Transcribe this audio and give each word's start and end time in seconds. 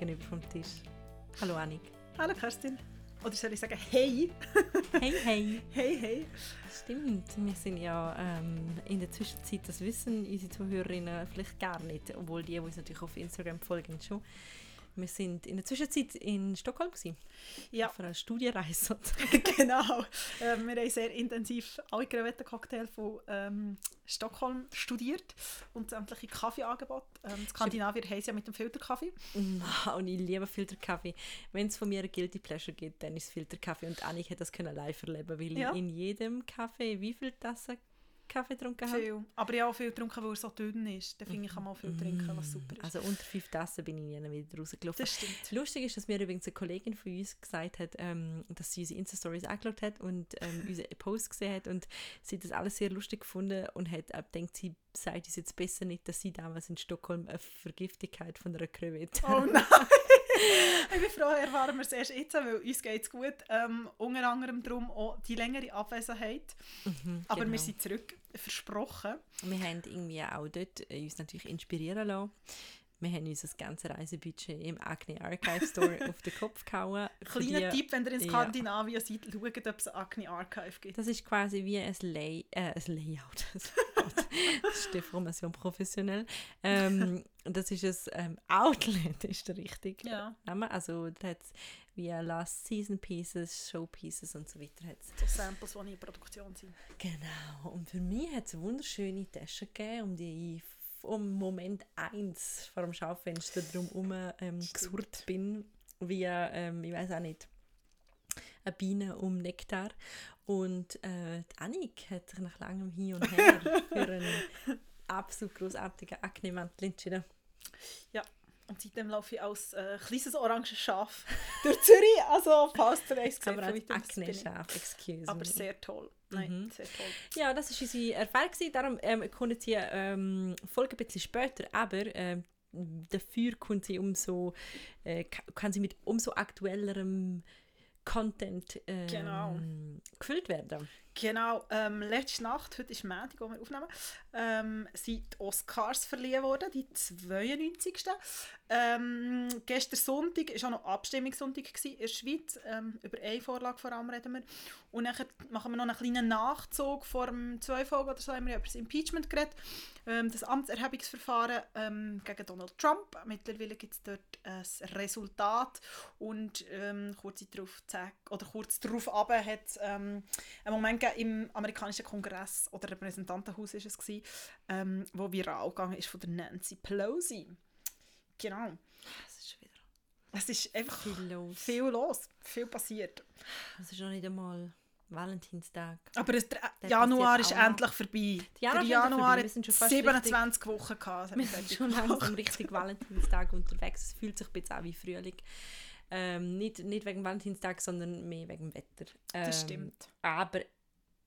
gegenüber 0.00 0.24
vom 0.24 0.40
Tisch. 0.48 0.82
Hallo 1.42 1.54
Annik. 1.56 1.82
Hallo 2.16 2.32
Kerstin. 2.34 2.78
Oder 3.22 3.34
soll 3.34 3.52
ich 3.52 3.60
sagen, 3.60 3.78
hey? 3.90 4.30
Hey, 4.98 5.12
hey. 5.22 5.62
hey, 5.72 5.98
hey. 6.00 6.26
Stimmt, 6.72 7.24
wir 7.36 7.54
sind 7.54 7.76
ja 7.76 8.16
ähm, 8.18 8.78
in 8.86 8.98
der 8.98 9.10
Zwischenzeit, 9.10 9.60
das 9.68 9.82
wissen 9.82 10.24
unsere 10.26 10.50
Zuhörerinnen 10.50 11.26
vielleicht 11.26 11.60
gar 11.60 11.78
nicht, 11.82 12.16
obwohl 12.16 12.42
die, 12.42 12.52
die 12.52 12.60
uns 12.60 12.78
natürlich 12.78 13.02
auf 13.02 13.14
Instagram 13.14 13.60
folgen, 13.60 14.00
schon. 14.00 14.22
Wir 15.00 15.08
sind 15.08 15.46
in 15.46 15.56
der 15.56 15.64
Zwischenzeit 15.64 16.14
in 16.16 16.54
Stockholm 16.56 16.90
gewesen. 16.90 17.16
Ja. 17.70 17.88
Auf 17.88 17.98
einer 18.00 18.14
Studienreise. 18.14 18.98
genau. 19.56 20.04
Ähm, 20.40 20.66
wir 20.66 20.76
haben 20.76 20.90
sehr 20.90 21.10
intensiv 21.12 21.80
alle 21.90 22.06
Crevetten-Cocktail 22.06 22.86
von 22.86 23.20
ähm, 23.28 23.76
Stockholm 24.06 24.66
studiert 24.72 25.34
und 25.72 25.90
sämtliche 25.90 26.26
Kaffeeangebote. 26.26 27.06
Ähm, 27.24 27.46
Skandinavier 27.48 28.02
heißen 28.08 28.28
ja 28.28 28.34
mit 28.34 28.46
dem 28.46 28.54
Filterkaffee. 28.54 29.12
und 29.34 30.08
ich 30.08 30.18
liebe 30.20 30.46
Filterkaffee. 30.46 31.14
Wenn 31.52 31.68
es 31.68 31.76
von 31.76 31.88
mir 31.88 32.02
ein 32.02 32.10
Guilty 32.12 32.38
Pleasure 32.38 32.74
gibt, 32.74 33.02
dann 33.02 33.16
ist 33.16 33.30
Filterkaffee. 33.32 33.86
Und 33.86 34.04
Annik 34.04 34.30
hat 34.30 34.40
das 34.40 34.52
können 34.52 34.74
live 34.74 35.02
erleben, 35.02 35.38
weil 35.38 35.52
Ja. 35.58 35.70
ich 35.70 35.76
in 35.78 35.88
jedem 35.88 36.44
Kaffee 36.46 37.00
wie 37.00 37.14
viel 37.14 37.32
Tassen 37.32 37.76
Kaffee 38.30 38.54
getrunken 38.54 38.88
habe? 38.88 39.00
Viel. 39.00 39.24
Aber 39.36 39.52
ich 39.52 39.60
habe 39.60 39.70
auch 39.70 39.74
viel 39.74 39.88
getrunken, 39.90 40.22
weil 40.22 40.30
er 40.30 40.36
so 40.36 40.48
dünn 40.48 40.86
ist. 40.86 41.20
Dann 41.20 41.28
finde 41.28 41.46
ich, 41.46 41.52
kann 41.52 41.64
man 41.64 41.72
auch 41.72 41.76
viel 41.76 41.96
trinken, 41.96 42.30
was 42.34 42.52
super 42.52 42.76
ist. 42.76 42.84
Also 42.84 43.00
unter 43.00 43.22
fünf 43.22 43.48
Tassen 43.48 43.84
bin 43.84 43.98
ich 43.98 44.20
nie 44.20 44.44
wieder 44.44 44.58
rausgelaufen. 44.58 45.02
das 45.02 45.14
stimmt. 45.14 45.50
Lustig 45.52 45.84
ist, 45.84 45.96
dass 45.96 46.08
mir 46.08 46.20
übrigens 46.20 46.46
eine 46.46 46.52
Kollegin 46.52 46.94
von 46.94 47.16
uns 47.16 47.40
gesagt 47.40 47.78
hat, 47.78 47.94
ähm, 47.98 48.44
dass 48.48 48.72
sie 48.72 48.82
unsere 48.82 49.00
Insta-Stories 49.00 49.44
angeschaut 49.44 49.82
hat 49.82 50.00
und 50.00 50.34
ähm, 50.40 50.64
unsere 50.68 50.88
Post 50.96 51.30
gesehen 51.30 51.54
hat 51.54 51.66
und 51.66 51.88
sie 52.22 52.36
hat 52.36 52.44
das 52.44 52.52
alles 52.52 52.76
sehr 52.76 52.90
lustig 52.90 53.20
gefunden 53.20 53.66
und 53.74 53.90
hat 53.90 54.10
äh, 54.12 54.22
denkt, 54.32 54.56
sie 54.56 54.74
sagt 54.96 55.26
es 55.28 55.36
jetzt 55.36 55.56
besser 55.56 55.84
nicht, 55.84 56.06
dass 56.08 56.20
sie 56.20 56.32
damals 56.32 56.68
in 56.70 56.76
Stockholm 56.76 57.28
eine 57.28 57.38
Vergiftung 57.38 58.10
hat 58.20 58.38
von 58.38 58.54
einer 58.54 58.66
Krevette. 58.66 59.22
Oh 59.26 59.40
nein! 59.40 59.64
ich 60.94 61.00
bin 61.00 61.10
froh, 61.10 61.30
erfahren 61.30 61.76
wir 61.76 61.82
es 61.82 61.92
erst 61.92 62.10
jetzt, 62.10 62.34
weil 62.34 62.56
uns 62.56 62.82
geht 62.82 63.02
es 63.02 63.10
gut. 63.10 63.34
Ähm, 63.48 63.88
unter 63.98 64.28
anderem 64.28 64.62
darum 64.62 64.90
auch 64.90 65.18
die 65.22 65.34
längere 65.34 65.72
Abwesenheit. 65.72 66.54
Aber 67.28 67.42
genau. 67.42 67.52
wir 67.52 67.58
sind 67.58 67.80
zurück, 67.80 68.14
versprochen. 68.34 69.14
Wir 69.42 69.58
haben 69.60 69.82
irgendwie 69.84 70.22
auch 70.22 70.48
dort 70.48 70.90
äh, 70.90 71.02
uns 71.02 71.18
natürlich 71.18 71.48
inspirieren 71.48 72.08
lassen. 72.08 72.30
Wir 73.00 73.10
haben 73.12 73.26
uns 73.26 73.40
das 73.40 73.56
ganze 73.56 73.88
Reisebudget 73.88 74.62
im 74.62 74.78
Acne 74.78 75.18
Archive 75.22 75.66
Store 75.66 75.98
auf 76.08 76.20
den 76.20 76.34
Kopf 76.34 76.64
gehauen. 76.66 77.08
Kleiner 77.24 77.70
die- 77.70 77.78
Tipp, 77.78 77.92
wenn 77.92 78.04
ihr 78.04 78.12
in 78.12 78.20
ja. 78.20 78.28
Skandinavien 78.28 79.00
seid, 79.00 79.26
schaut, 79.32 79.66
ob 79.66 79.78
es 79.78 79.88
Acne 79.88 80.28
Archive 80.28 80.78
gibt. 80.80 80.98
Das 80.98 81.06
ist 81.06 81.24
quasi 81.24 81.64
wie 81.64 81.78
ein, 81.78 81.96
Lay 82.02 82.44
äh, 82.50 82.74
ein 82.74 82.82
Layout. 82.86 83.46
das 84.62 84.76
ist 84.78 84.94
Deformation 84.94 85.52
professionell. 85.52 86.26
Ähm, 86.62 87.24
das 87.44 87.70
ist 87.70 88.12
ein 88.12 88.32
ähm, 88.32 88.38
Outlet, 88.48 89.24
ist 89.24 89.48
der 89.48 89.56
richtige 89.56 90.08
Ja. 90.08 90.34
Name. 90.44 90.70
Also 90.70 91.10
da 91.10 91.28
hat 91.28 91.40
es 91.42 91.52
wie 91.94 92.08
Last 92.08 92.66
Season 92.66 92.98
Pieces, 92.98 93.68
Show 93.70 93.86
Pieces 93.86 94.34
und 94.34 94.48
so 94.48 94.60
weiter. 94.60 94.86
Hat's. 94.86 95.08
So 95.18 95.26
Samples, 95.26 95.76
die 95.84 95.92
in 95.92 95.98
Produktion 95.98 96.54
sind. 96.54 96.74
Genau. 96.98 97.70
Und 97.74 97.90
für 97.90 98.00
mich 98.00 98.34
hat 98.34 98.46
es 98.46 98.58
wunderschöne 98.58 99.30
Tasche 99.30 99.66
gegeben, 99.66 100.02
um 100.02 100.16
die 100.16 100.56
ich 100.56 100.62
um 101.02 101.30
Moment 101.32 101.86
1 101.96 102.70
vor 102.74 102.82
dem 102.82 102.92
Schaufenster 102.92 103.62
drum 103.62 103.86
herum 103.88 104.32
ähm, 104.40 104.60
gesurrt 104.72 105.24
bin, 105.26 105.64
wie, 106.00 106.24
ähm, 106.24 106.84
ich 106.84 106.92
weiß 106.92 107.10
auch 107.12 107.20
nicht, 107.20 107.48
Biene 108.78 109.16
um 109.16 109.38
Nektar. 109.38 109.90
Und 110.46 110.96
äh, 111.04 111.42
die 111.52 111.58
Annik 111.58 112.06
hat 112.10 112.28
sich 112.28 112.38
nach 112.40 112.58
langem 112.58 112.90
Hin 112.90 113.14
und 113.14 113.30
Her 113.36 113.60
für 113.88 113.94
einen 114.00 114.42
absolut 115.06 115.54
großartigen 115.54 116.18
Akne-Mantel 116.22 116.86
entschieden. 116.88 117.24
Und 118.68 118.80
seitdem 118.80 119.08
laufe 119.08 119.34
ich 119.34 119.42
als 119.42 119.72
äh, 119.72 119.98
kleines 120.06 120.32
oranges 120.36 120.78
Schaf 120.78 121.24
durch 121.64 121.80
Zürich. 121.82 122.22
Also, 122.28 122.70
falls 122.76 123.00
ihr 123.10 123.18
eins 123.18 123.44
Aber 123.48 123.72
gesehen. 123.72 123.90
Akne-Schaf, 123.90 124.76
excuse 124.76 125.28
Aber 125.28 125.40
me. 125.40 125.44
sehr 125.44 125.80
toll. 125.80 126.08
Nein, 126.30 126.64
Mhm. 126.66 126.70
sehr 126.70 126.86
toll. 126.86 127.06
Ja, 127.34 127.52
das 127.52 127.72
war 127.72 127.80
unsere 127.82 128.12
Erfahrung. 128.14 128.72
Darum 128.72 128.98
ähm, 129.02 129.28
kommt 129.32 129.60
sie 129.62 129.72
ähm, 129.76 130.54
Folge 130.72 130.94
ein 130.94 131.04
bisschen 131.04 131.20
später, 131.20 131.64
aber 131.72 132.14
ähm, 132.14 132.44
dafür 132.72 133.56
kann 133.58 133.82
sie, 133.82 133.98
umso, 133.98 134.54
äh, 135.02 135.24
ka- 135.24 135.42
kann 135.56 135.72
sie 135.72 135.80
mit 135.80 135.96
umso 136.04 136.30
aktuellerem 136.34 137.42
Content 138.12 138.80
ähm, 138.86 139.06
Genau. 139.06 139.56
gefüllt 140.18 140.48
werden. 140.48 140.88
Genau, 141.20 141.66
ähm, 141.68 142.00
letzte 142.00 142.44
Nacht, 142.44 142.78
heute 142.78 142.92
ist 142.92 143.04
Montag, 143.04 143.38
wo 143.40 143.50
wir 143.50 143.60
aufnehmen, 143.60 143.84
ähm, 144.32 144.88
sind 144.94 145.34
die 145.34 145.40
Oscars 145.40 146.06
verliehen 146.06 146.42
worden, 146.42 146.70
die 146.72 146.88
92. 146.94 148.06
Ähm, 148.70 149.48
gestern 149.66 149.98
Sonntag 149.98 150.48
war 150.48 150.68
auch 150.68 150.70
noch 150.70 150.84
Abstimmungssonntag 150.86 151.64
in 151.84 151.98
der 151.98 152.06
Schweiz. 152.06 152.58
Ähm, 152.64 152.98
über 153.02 153.18
eine 153.20 153.40
Vorlage 153.42 153.76
vor 153.76 153.92
allem 153.92 154.08
reden 154.08 154.32
wir. 154.32 154.42
Und 154.92 155.04
dann 155.04 155.14
machen 155.50 155.72
wir 155.72 155.76
noch 155.76 155.84
einen 155.84 155.96
kleinen 155.96 156.28
Nachzug 156.28 157.04
vor 157.04 157.26
dem 157.26 157.60
Folgen 157.60 158.08
oder 158.08 158.16
so, 158.16 158.32
haben 158.32 158.46
wir 158.46 158.56
über 158.56 158.64
das 158.64 158.76
Impeachment 158.76 159.28
geredet. 159.28 159.54
Ähm, 160.06 160.30
das 160.30 160.44
Amtserhebungsverfahren 160.44 161.62
ähm, 161.74 162.22
gegen 162.24 162.46
Donald 162.46 162.78
Trump. 162.78 163.18
Mittlerweile 163.26 163.74
gibt 163.74 163.94
es 163.94 164.02
dort 164.02 164.20
ein 164.44 164.64
Resultat 164.94 165.80
und 166.18 166.64
ähm, 166.70 167.14
kurz 167.16 167.44
darauf 167.50 167.82
oder 168.30 168.46
kurz 168.46 168.80
darauf 168.80 169.06
hat 169.08 169.60
es 169.66 169.78
ähm, 169.82 170.22
einen 170.64 170.74
Moment 170.74 171.00
gegeben 171.00 171.09
im 171.16 171.50
amerikanischen 171.54 172.04
Kongress 172.04 172.68
oder 172.72 172.90
Repräsentantenhaus 172.90 173.74
ist 173.74 173.86
es 173.86 173.98
gewesen, 173.98 174.22
ähm, 174.68 175.04
wo 175.12 175.30
viral 175.30 175.68
gegangen 175.70 175.96
ist 175.96 176.08
von 176.08 176.20
der 176.20 176.30
Nancy 176.30 176.76
Pelosi. 176.76 177.46
Genau. 178.38 178.76
Es 179.26 179.38
ist 179.38 179.60
wieder 179.60 179.70
Es 180.32 180.48
ist 180.48 180.74
einfach 180.74 181.02
viel 181.02 181.32
los. 181.32 181.58
viel 181.58 181.82
los, 181.84 182.20
viel 182.40 182.66
passiert. 182.66 183.22
Es 183.80 183.92
ist 183.92 184.00
noch 184.00 184.10
nicht 184.10 184.24
einmal 184.24 184.72
Valentinstag. 185.10 185.98
Aber 186.14 186.34
es, 186.34 186.46
Januar 186.86 187.40
ist 187.40 187.52
auch 187.52 187.58
endlich 187.58 187.90
vorbei. 187.90 188.38
Januar 188.60 188.84
Januar 188.84 189.38
vorbei. 189.38 189.54
Wir 189.54 189.64
schon 189.64 189.74
fast 189.74 189.90
27 189.90 190.66
Wochen 190.66 190.98
gehabt. 190.98 191.36
Wir 191.36 191.46
sind 191.46 191.72
schon 191.72 191.90
langsam 191.90 192.34
richtig 192.34 192.70
Valentinstag 192.70 193.52
unterwegs. 193.52 194.06
Es 194.06 194.12
fühlt 194.14 194.38
sich 194.38 194.48
bisschen 194.48 194.76
an 194.76 194.84
wie 194.84 194.92
Frühling. 194.92 195.34
Ähm, 196.12 196.58
nicht, 196.58 196.78
nicht 196.80 197.04
wegen 197.06 197.22
Valentinstag, 197.24 197.80
sondern 197.80 198.28
mehr 198.28 198.48
wegen 198.48 198.70
dem 198.70 198.74
Wetter. 198.74 199.10
Ähm, 199.34 199.46
Das 199.46 199.60
stimmt. 199.60 200.08
Aber 200.22 200.60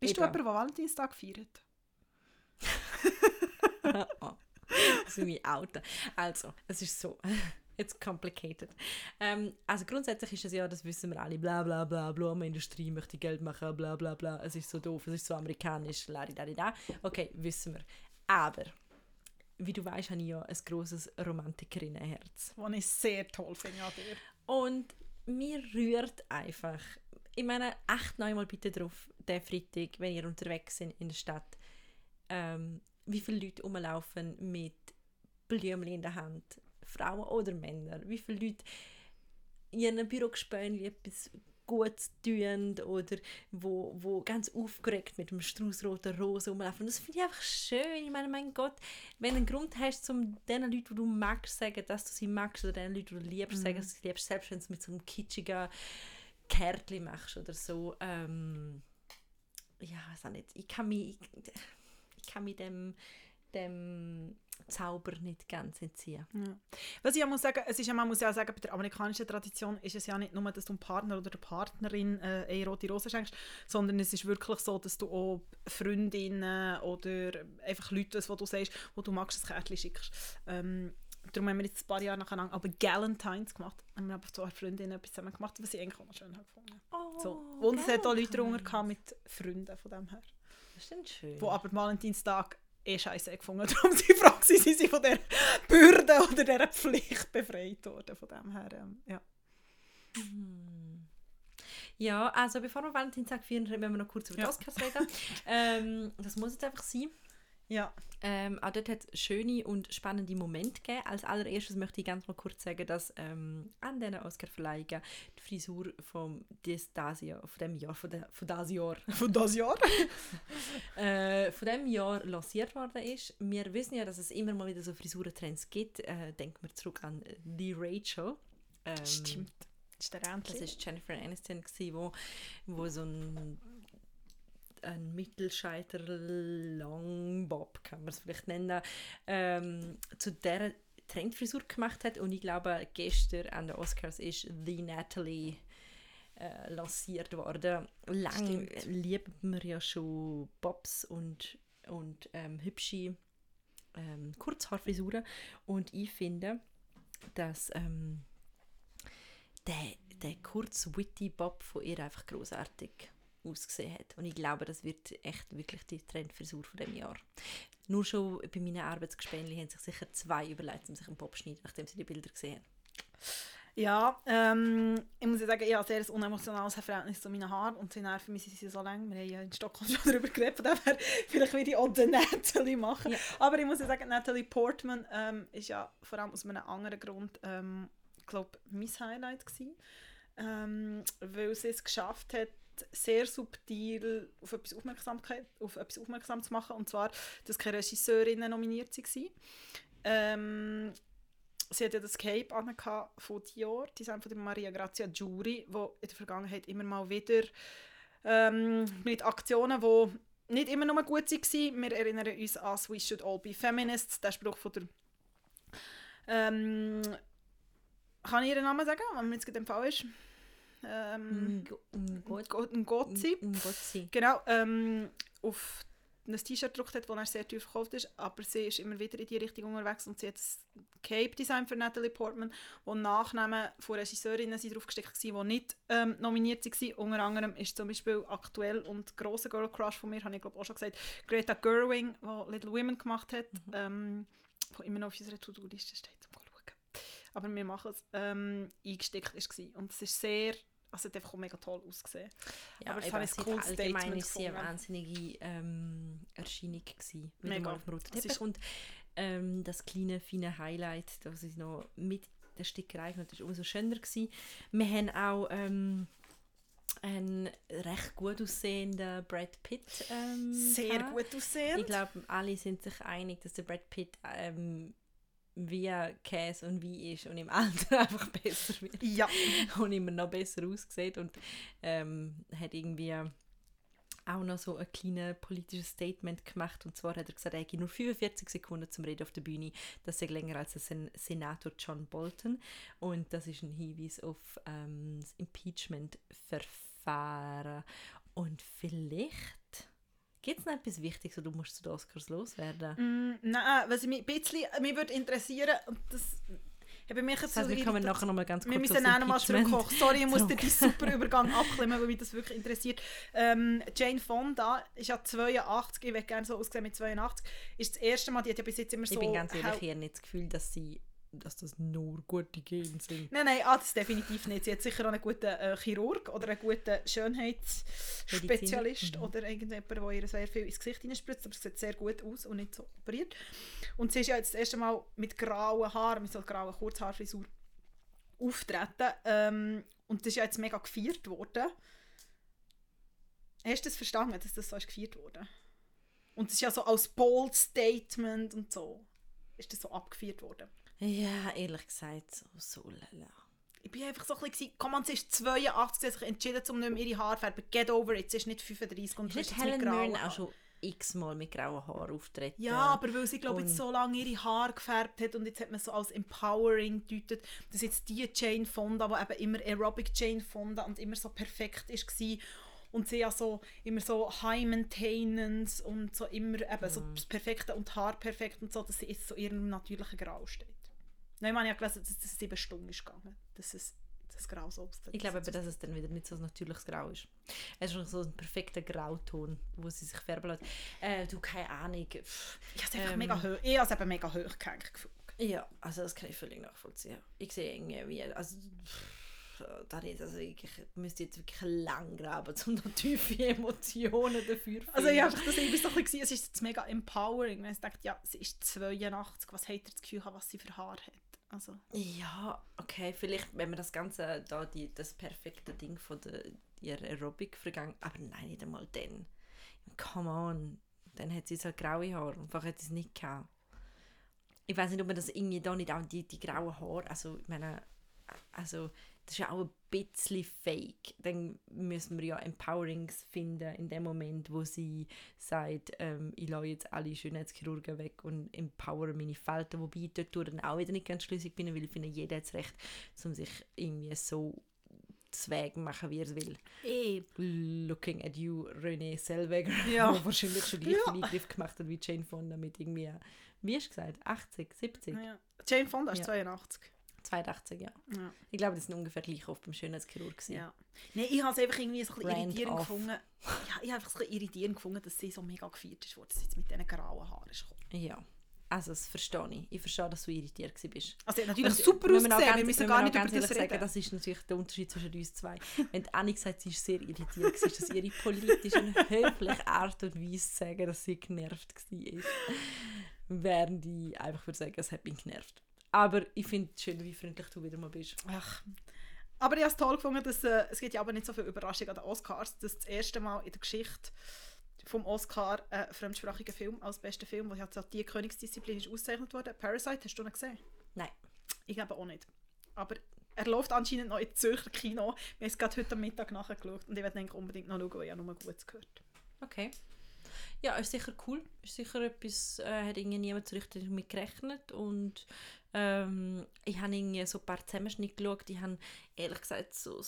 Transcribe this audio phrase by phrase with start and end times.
[0.03, 0.33] Bist du eben.
[0.33, 1.61] jemand, der Valentinstag feiert?
[4.21, 4.33] oh,
[5.05, 5.79] das ist mein Auto.
[6.15, 7.17] Also, es ist so.
[7.75, 8.69] It's complicated.
[9.19, 13.17] Ähm, also grundsätzlich ist es ja, das wissen wir alle, bla bla bla, Blumenindustrie möchte
[13.17, 14.39] Geld machen, bla bla bla.
[14.43, 16.05] Es ist so doof, es ist so amerikanisch,
[16.55, 16.73] da.
[17.01, 17.81] Okay, wissen wir.
[18.27, 18.65] Aber,
[19.57, 22.53] wie du weißt, habe ich ja ein grosses Romantikerinnenherz.
[22.55, 24.15] Was ich sehr toll finde an dir.
[24.45, 24.93] Und
[25.25, 26.79] mir rührt einfach,
[27.35, 31.57] ich meine, acht neunmal bitte drauf, der Freitag, wenn ihr unterwegs seid in der Stadt,
[32.29, 34.75] ähm, wie viele Leute rumlaufen mit
[35.47, 36.43] Blümchen in der Hand,
[36.83, 38.63] Frauen oder Männer, wie viele Leute
[39.71, 41.31] in ihren Bürogespönen etwas
[41.65, 43.17] Gutes tun oder
[43.51, 46.85] wo, wo ganz aufgeregt mit einem Strauß roter Rosen rumlaufen.
[46.85, 48.03] Das finde ich einfach schön.
[48.03, 48.75] Ich meine, mein Gott,
[49.19, 52.27] wenn du einen Grund hast, um den Leuten, die du magst, sagen, dass du sie
[52.27, 54.69] magst, oder den Leuten, die du liebst, sagen, dass du sie liebst, selbst wenn es
[54.69, 55.69] mit so einem kitschigen
[56.49, 57.95] Kärtchen machst oder so.
[57.99, 58.81] Ähm,
[59.79, 60.49] ja, weiß nicht.
[60.53, 62.95] Ich kann mich, ich, kann mich dem,
[63.53, 64.35] dem
[64.67, 66.25] Zauber nicht ganz entziehen.
[66.33, 66.57] Ja.
[67.01, 69.27] Was ich muss sagen, es ist ja, man muss ja auch sagen, bei der amerikanischen
[69.27, 72.65] Tradition ist es ja nicht nur, dass du dem Partner oder der Partnerin äh, eine
[72.65, 73.35] rote Rose schenkst,
[73.67, 77.31] sondern es ist wirklich so, dass du auch Freundinnen oder
[77.65, 80.13] einfach Leute, die du sagst, wo du magst, ein Kärtchen schickst.
[80.47, 80.93] Ähm,
[81.31, 83.83] darum haben wir jetzt ein paar Jahre nacheinander aber Galentines gemacht.
[83.95, 86.45] Haben wir aber zwei Freundinnen etwas zusammen gemacht, was ich eigentlich auch noch schön habe
[86.45, 86.81] gefunden.
[86.91, 87.31] Oh, So.
[87.61, 90.21] Und es hat auch Leute darunter mit Freunden von dem her.
[90.75, 91.37] Das ist schön.
[91.39, 95.19] die aber Valentinstag eh scheiße gefunden Darum sie froh sie sind von der
[95.67, 98.15] Bürde oder dieser Pflicht befreit worden.
[98.15, 99.21] Von dem her, ähm, ja.
[101.97, 104.49] Ja, also bevor wir Valentinstag feiern, müssen wir noch kurz über Ja.
[104.49, 105.07] Oscars reden.
[105.45, 107.09] ähm, das muss jetzt einfach sein.
[107.67, 107.93] Ja,
[108.25, 111.05] Ähm, auch dort hat es schöne und spannende Momente gegeben.
[111.05, 115.01] Als allererstes möchte ich ganz mal kurz sagen, dass ähm, an diesen Oscar-Verleihungen
[115.37, 115.91] die Frisur
[116.65, 119.75] des, das Jahr, von dem Jahr, von, von das Jahr, von das Jahr.
[120.95, 123.35] äh, von dem Jahr lanciert worden ist.
[123.39, 125.99] Wir wissen ja, dass es immer mal wieder so Frisurentrends gibt.
[125.99, 128.35] Äh, denken wir zurück an die Rachel.
[128.85, 129.51] Ähm, Stimmt.
[129.97, 131.61] Das ist der Das war Jennifer Aniston,
[131.91, 132.11] wo,
[132.67, 133.59] wo so ein,
[134.83, 138.81] ein Mittelscheiter Langbob, kann man es vielleicht nennen,
[139.27, 140.71] ähm, zu dieser
[141.07, 142.17] Trendfrisur gemacht hat.
[142.17, 145.57] Und ich glaube, gestern an den Oscars ist The Natalie
[146.35, 147.87] äh, lanciert worden.
[148.07, 148.85] Lang Stimmt.
[148.85, 151.57] liebt man ja schon Bobs und,
[151.87, 153.15] und ähm, hübsche
[153.95, 155.25] ähm, Kurzhaarfrisuren.
[155.65, 156.59] Und ich finde,
[157.35, 158.23] dass ähm,
[159.67, 163.11] der, der kurz witty Bob von ihr einfach großartig
[163.45, 164.17] ausgesehen hat.
[164.17, 167.15] Und ich glaube, das wird echt wirklich die Trendfrisur von dem Jahr.
[167.87, 171.43] Nur schon bei meinen Arbeitsgespänli haben sich sicher zwei überlegt, um sich einen Bob zu
[171.43, 172.65] schneiden, nachdem sie die Bilder gesehen haben.
[173.75, 177.75] Ja, ähm, ich muss ja sagen, ich habe sehr ein unemotionales Verhältnis zu meinen Haaren
[177.75, 179.09] und sie nerven mich sind sie so lange.
[179.09, 180.97] Wir haben ja in Stockholm schon darüber geredet, von dem her
[181.27, 183.13] vielleicht würde ich auch den Natalie machen.
[183.13, 183.17] Ja.
[183.39, 186.99] Aber ich muss ja sagen, Natalie Portman ähm, ist ja vor allem aus einem anderen
[186.99, 189.75] Grund, ähm, ich glaube, mein Highlight gewesen.
[190.37, 192.49] Ähm, weil sie es geschafft hat,
[192.91, 196.75] sehr subtil auf etwas, Aufmerksamkeit, auf etwas aufmerksam zu machen.
[196.75, 197.11] Und zwar,
[197.45, 199.29] dass keine Regisseurinnen nominiert waren.
[200.03, 200.93] Ähm,
[201.69, 205.97] sie hat ja das Cape angehabt von Dior, Design von der Maria Grazia Giuri, wo
[206.01, 207.43] in der Vergangenheit immer mal wieder
[208.23, 211.81] ähm, mit Aktionen, die nicht immer nur gut waren.
[211.81, 214.87] Wir erinnern uns an «We should all be feminists», der Spruch von der
[216.27, 217.01] ähm,
[218.23, 220.05] kann ich ihren Namen sagen, wenn mir jetzt gerade im Fall ist?
[220.85, 221.63] Ähm,
[222.85, 223.37] Gotzi.
[223.41, 224.07] Gotzi.
[224.11, 225.09] Genau, ähm,
[225.41, 225.85] auf
[226.27, 229.19] ein T-Shirt gedruckt hat, das er sehr teuer verkauft ist, aber sie ist immer wieder
[229.19, 230.59] in die Richtung unterwegs und sie hat das
[231.01, 232.51] Cape-Design für Natalie Portman,
[232.85, 236.93] wo Nachnamen von Regisseurinnen sind draufgesteckt waren, die nicht ähm, nominiert waren.
[236.93, 240.57] Unter anderem ist zum Beispiel aktuell und grosser Girl Crush von mir, habe ich glaube
[240.57, 240.97] auch schon gesagt,
[241.27, 244.25] Greta Gerwig, die Little Women gemacht hat, ähm,
[244.77, 247.01] wo immer noch auf unserer To-Do-Liste steht, zum schauen.
[247.33, 249.73] Aber wir machen es, ähm, eingesteckt ist gewesen.
[249.75, 250.55] und es ist sehr,
[250.93, 252.29] also hat einfach auch mega toll ausgesehen.
[252.85, 256.81] Ja, Aber eben, habe ich ein cooles allgemein Statement ist sie eine wahnsinnige ähm, Erscheinung
[256.85, 257.31] gewesen.
[257.41, 257.77] Mega.
[257.79, 258.25] Teppich.
[258.25, 258.59] ist- Und
[259.15, 263.95] ähm, das kleine, feine Highlight, das ist noch mit der Stickerei, das war umso schöner
[263.95, 264.29] gewesen.
[264.71, 266.07] Wir haben auch ähm,
[267.01, 271.11] einen recht gut aussehenden Brad Pitt ähm, Sehr gehabt.
[271.15, 271.79] gut aussehend.
[271.81, 274.93] Ich glaube, alle sind sich einig, dass der Brad Pitt ähm,
[275.55, 275.91] wie
[276.23, 279.01] Käse und wie ist und im Alter einfach besser wird.
[279.01, 279.27] Ja,
[279.79, 281.31] und immer noch besser aussieht und
[281.81, 283.15] ähm, hat irgendwie
[284.25, 286.85] auch noch so ein kleines politisches Statement gemacht.
[286.85, 289.71] Und zwar hat er gesagt, er hätte nur 45 Sekunden zum Reden auf der Bühne,
[290.03, 292.59] das sei länger als der Sen Senator John Bolton.
[292.99, 297.83] Und das ist ein Hinweis auf ähm, das Impeachment-Verfahren.
[298.33, 299.57] Und vielleicht
[300.43, 304.05] gibt es noch etwas Wichtiges, was du musst zu den Oscars loswerden mm, nein, was
[304.05, 306.37] mich ein bisschen mich würde interessieren, und das
[307.09, 309.05] habe mich jetzt Das heißt, so wir kommen nachher noch mal ganz kurz wir müssen
[309.05, 309.99] auch noch mal Impeachment zurückkommen.
[309.99, 310.59] Sorry, ich muss dir zurück.
[310.61, 313.01] die super Übergang abklemmen, weil mich das wirklich interessiert.
[313.33, 317.45] Ähm, Jane Fonda ist ja 82, ich will gerne so aussehen mit 82.
[317.77, 319.13] Ist das erste Mal, die hat ja bis jetzt immer so...
[319.13, 321.01] Ich bin ganz ehrlich, ich habe nicht das Gefühl, dass, sie,
[321.39, 323.31] dass das nur gute Gene sind.
[323.31, 324.65] Nein, nein, ah, das definitiv nicht.
[324.65, 329.23] Sie hat sicher auch einen guten äh, Chirurg oder einen guten Schönheitsspezialist Mhm.
[329.23, 332.45] oder irgendjemand, der ihr sehr viel ins Gesicht hineinspritzt, aber es sieht sehr gut aus
[332.45, 333.35] und nicht so operiert.
[333.97, 336.73] Und sie ist ja jetzt das erste Mal mit grauen Haaren, mit so einer grauen
[336.73, 337.45] Kurzhaarfrisur
[338.39, 341.67] auftreten ähm, und das ist ja jetzt mega gefeiert worden.
[343.65, 345.47] Hast du das verstanden, dass das so ist gefeiert wurde?
[346.35, 349.05] Und das ist ja so als bold Statement und so
[349.57, 350.67] ist das so abgefeiert worden.
[351.05, 353.27] Ja, ehrlich gesagt, so, so lala.
[353.81, 356.61] Ich bin einfach so ein bisschen, komm man, sie ist 82, sie hat sich entschieden,
[356.69, 357.63] um nicht mehr ihre Haare zu färben.
[357.71, 360.49] Get over it, sie ist nicht 35 und Ist sie nicht Helen Mirren auch schon
[360.79, 362.61] x-mal mit grauen Haaren auftreten?
[362.61, 365.71] Ja, aber weil sie, glaube ich, so lange ihre Haare gefärbt hat und jetzt hat
[365.71, 370.41] man so als empowering gedeutet, dass jetzt die Jane Fonda, die eben immer Aerobic Jane
[370.41, 372.37] Fonda und immer so perfekt ist, war,
[372.91, 377.15] und sie ja so immer so High Maintenance und so immer eben so Mhm.
[377.15, 380.67] das Perfekte und Haar perfekt und so, dass sie jetzt so ihrem natürlichen Grau steht.
[381.51, 383.93] Nein, ich habe gelesen, dass es sieben Stunden ist gegangen, dass es
[384.35, 385.09] das Grau so aussieht.
[385.11, 387.27] Ich glaube aber, dass es dann wieder nicht so ein natürliches Grau ist.
[387.79, 390.63] Es ist noch so ein perfekter Grauton, wo sie sich färben lässt.
[391.01, 392.07] Äh, du, keine Ahnung.
[392.09, 394.93] Pff, Ich habe es einfach Ähm, mega hoch, ich habe es eben mega hoch gehängt
[394.93, 395.17] gefunden.
[395.37, 397.17] Ja, also das kann ich völlig nachvollziehen.
[397.39, 398.55] Ich sehe irgendwie, wie, also,
[399.89, 404.81] da nicht, also ich, ich müsste jetzt wirklich lang graben, um da tiefe Emotionen dafür
[404.85, 405.35] zu Also ich finden.
[405.35, 408.39] habe das so ein bisschen, es ist jetzt mega empowering, wenn ich denke, ja, sie
[408.39, 411.13] ist 82, was hat er das Gefühl, was sie für Haar hat?
[411.53, 416.43] Also, Ja, okay, vielleicht, wenn man das Ganze, da die, das perfekte Ding von der,
[416.81, 419.27] ihrer Aerobic vergangen, aber nein, nicht einmal dann.
[419.95, 420.81] Come on,
[421.13, 423.47] dann hat sie so graue Haare und vorher hat sie es nicht gehabt.
[424.65, 427.37] Ich weiß nicht, ob man das irgendwie da nicht auch die, die grauen Haare, also
[427.37, 427.83] ich meine,
[428.53, 428.87] also
[429.25, 429.69] das ist ja auch ein
[430.05, 431.13] bisschen fake.
[431.19, 435.07] Dann müssen wir ja Empowerings finden in dem Moment, wo sie
[435.37, 440.47] sagt, ähm, ich lasse jetzt alle Schönheitschirurgen weg und empowere meine Falten, wobei ich dort
[440.47, 442.73] dann auch wieder nicht ganz schlüssig bin, weil ich finde, jeder hat das Recht,
[443.23, 444.53] um sich irgendwie so
[445.31, 446.55] zu Weg machen, wie er es will.
[446.83, 447.23] eh.
[447.37, 450.11] Looking at you, René Selweger, Ja.
[450.13, 451.11] der wahrscheinlich schon gleich Ja.
[451.13, 453.09] viel Eingriff gemacht hat wie Jane Fonda mit irgendwie,
[453.63, 455.39] wie hast du gesagt, 80, 70, Ja.
[455.67, 456.25] Jane Fonda ist Ja.
[456.25, 456.81] 82.
[457.23, 457.91] 82, ja.
[458.11, 458.33] Ja.
[458.51, 460.53] Ich glaube, das sind ungefähr gleich oft beim Schönheitschirurg gewesen.
[460.53, 460.73] Ja.
[461.13, 462.79] Nein, ich habe es einfach irgendwie so ein bisschen irritierend off.
[462.81, 463.07] gefunden.
[463.09, 463.19] Ja,
[463.81, 466.35] ich habe einfach so ein bisschen irritierend gefunden, dass sie so mega gefeiert ist, dass
[466.39, 468.03] sie jetzt mit diesen grauen Haaren ist gekommen.
[468.03, 468.23] Ja.
[468.69, 469.67] Also, das verstehe ich.
[469.69, 471.15] Ich verstehe, dass du irritiert warst.
[471.25, 473.59] Also hat natürlich Und super wir ausgesehen, ganz- wir müssen gar nicht über das reden.
[473.69, 475.55] sagen, das ist natürlich der Unterschied zwischen uns zwei.
[475.91, 479.67] Wenn die Anni sagt, sie ist sehr irritiert, war, ist das ihre politische und höfliche
[479.67, 482.23] Art und Weise zu sagen, dass sie genervt war.
[483.29, 485.61] Während ich einfach würde sagen, es hat mich genervt.
[485.93, 488.15] Aber ich finde es schön, wie freundlich du wieder mal bist.
[488.27, 488.63] Ach.
[489.37, 491.43] Aber ich habe es toll gefunden, dass äh, es gibt ja aber nicht so viel
[491.43, 494.11] Überraschung an den Oscars, dass das erste Mal in der Geschichte
[494.85, 499.53] vom Oscar ein fremdsprachiger Film als bester Film, jetzt auch die Königsdisziplin ist ausgezeichnet wurde.
[499.53, 500.57] Parasite, hast du ihn gesehen?
[500.95, 501.09] Nein.
[501.67, 502.27] Ich glaube auch nicht.
[502.73, 502.95] Aber
[503.35, 505.15] er läuft anscheinend noch in Zürcher Kino.
[505.37, 508.05] Wir haben es gerade heute am Mittag nachgeschaut und ich werde unbedingt noch schauen, weil
[508.05, 508.87] ich habe nur Gutes gehört.
[509.41, 509.69] Okay.
[510.63, 511.43] Ja, ist sicher cool.
[511.61, 514.71] Ist sicher etwas, äh, hat irgendwie niemand so richtig damit gerechnet.
[514.71, 515.27] Und
[515.73, 518.49] ähm, ich habe irgendwie so ein paar Zusammenschnitte geschaut.
[518.49, 518.77] Ich habe
[519.15, 520.01] ehrlich gesagt so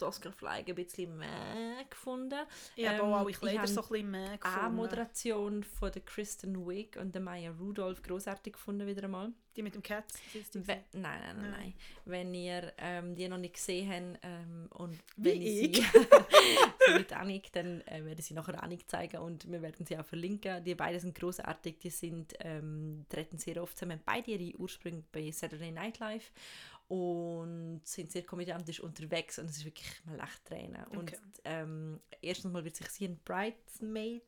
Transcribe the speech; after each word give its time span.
die 0.00 0.04
Oscar-Fliege 0.04 0.72
ein 0.72 0.74
bisschen 0.74 1.16
mehr 1.18 1.84
gefunden. 1.88 2.38
Ich 2.76 2.86
habe 2.86 2.96
Ähm, 2.98 3.04
auch 3.04 3.16
alle 3.20 3.30
ich 3.30 3.38
Kleider 3.38 3.58
habe 3.58 3.68
so 3.68 3.82
ein 3.82 3.88
bisschen 3.88 4.10
mehr 4.10 4.38
gefunden. 4.38 4.74
Moderation 4.76 5.64
von 5.64 5.92
der 5.92 6.02
Kristen 6.02 6.66
Wiig 6.68 6.96
und 6.96 7.14
der 7.14 7.22
Maya 7.22 7.52
Rudolph 7.58 8.02
großartig 8.02 8.54
gefunden 8.54 8.86
wieder 8.86 9.04
einmal. 9.04 9.32
Die 9.56 9.62
mit 9.62 9.74
dem 9.74 9.82
Cat. 9.82 10.04
sie 10.32 10.38
ist 10.38 10.54
die 10.54 10.60
We 10.60 10.62
gesehen. 10.62 10.84
nein, 10.92 11.20
nein, 11.20 11.36
nein, 11.36 11.36
Nein. 11.36 11.50
nein. 11.50 11.74
Wenn 12.04 12.32
ihr 12.34 12.72
ähm, 12.78 13.16
die 13.16 13.26
noch 13.28 13.36
nicht 13.36 13.54
gesehen 13.54 13.90
habt 13.90 14.24
ähm, 14.24 14.68
und 14.70 14.96
Wie 15.16 15.24
wenn 15.30 15.42
ich, 15.42 15.62
ich. 15.76 15.76
sie 15.76 15.82
so 16.86 16.92
mit 16.98 17.12
Annik, 17.12 17.50
dann 17.52 17.80
äh, 17.82 18.04
werde 18.04 18.20
ich 18.20 18.26
sie 18.26 18.34
nachher 18.34 18.62
Annik 18.62 18.88
zeigen 18.88 19.18
und 19.18 19.50
wir 19.50 19.60
werden 19.60 19.84
sie 19.84 19.98
auch 19.98 20.04
verlinken. 20.04 20.62
Die 20.64 20.76
beiden 20.76 21.00
sind 21.00 21.16
großartig, 21.18 21.78
die 21.80 21.90
sind 21.90 22.34
ähm, 22.40 23.04
treten 23.08 23.38
sehr 23.38 23.60
oft 23.60 23.76
zusammen, 23.76 24.00
beide 24.04 24.30
ihre 24.30 24.56
Ursprünge 24.56 25.02
bei 25.10 25.30
Saturday 25.32 25.72
Night 25.72 25.98
Live 25.98 26.30
und 26.90 27.82
sind 27.84 28.10
sehr 28.10 28.24
komödiantisch 28.24 28.80
unterwegs 28.80 29.38
und 29.38 29.48
es 29.48 29.58
ist 29.58 29.64
wirklich 29.64 29.86
man 30.06 30.16
lacht 30.16 30.44
Tränen. 30.44 30.84
Und 30.88 31.12
Okay. 31.12 31.18
ähm, 31.44 32.00
erstens 32.20 32.52
mal 32.52 32.64
wird 32.64 32.74
sich 32.74 32.88
sie 32.88 33.04
ein 33.06 33.20
Bridesmaid 33.24 34.24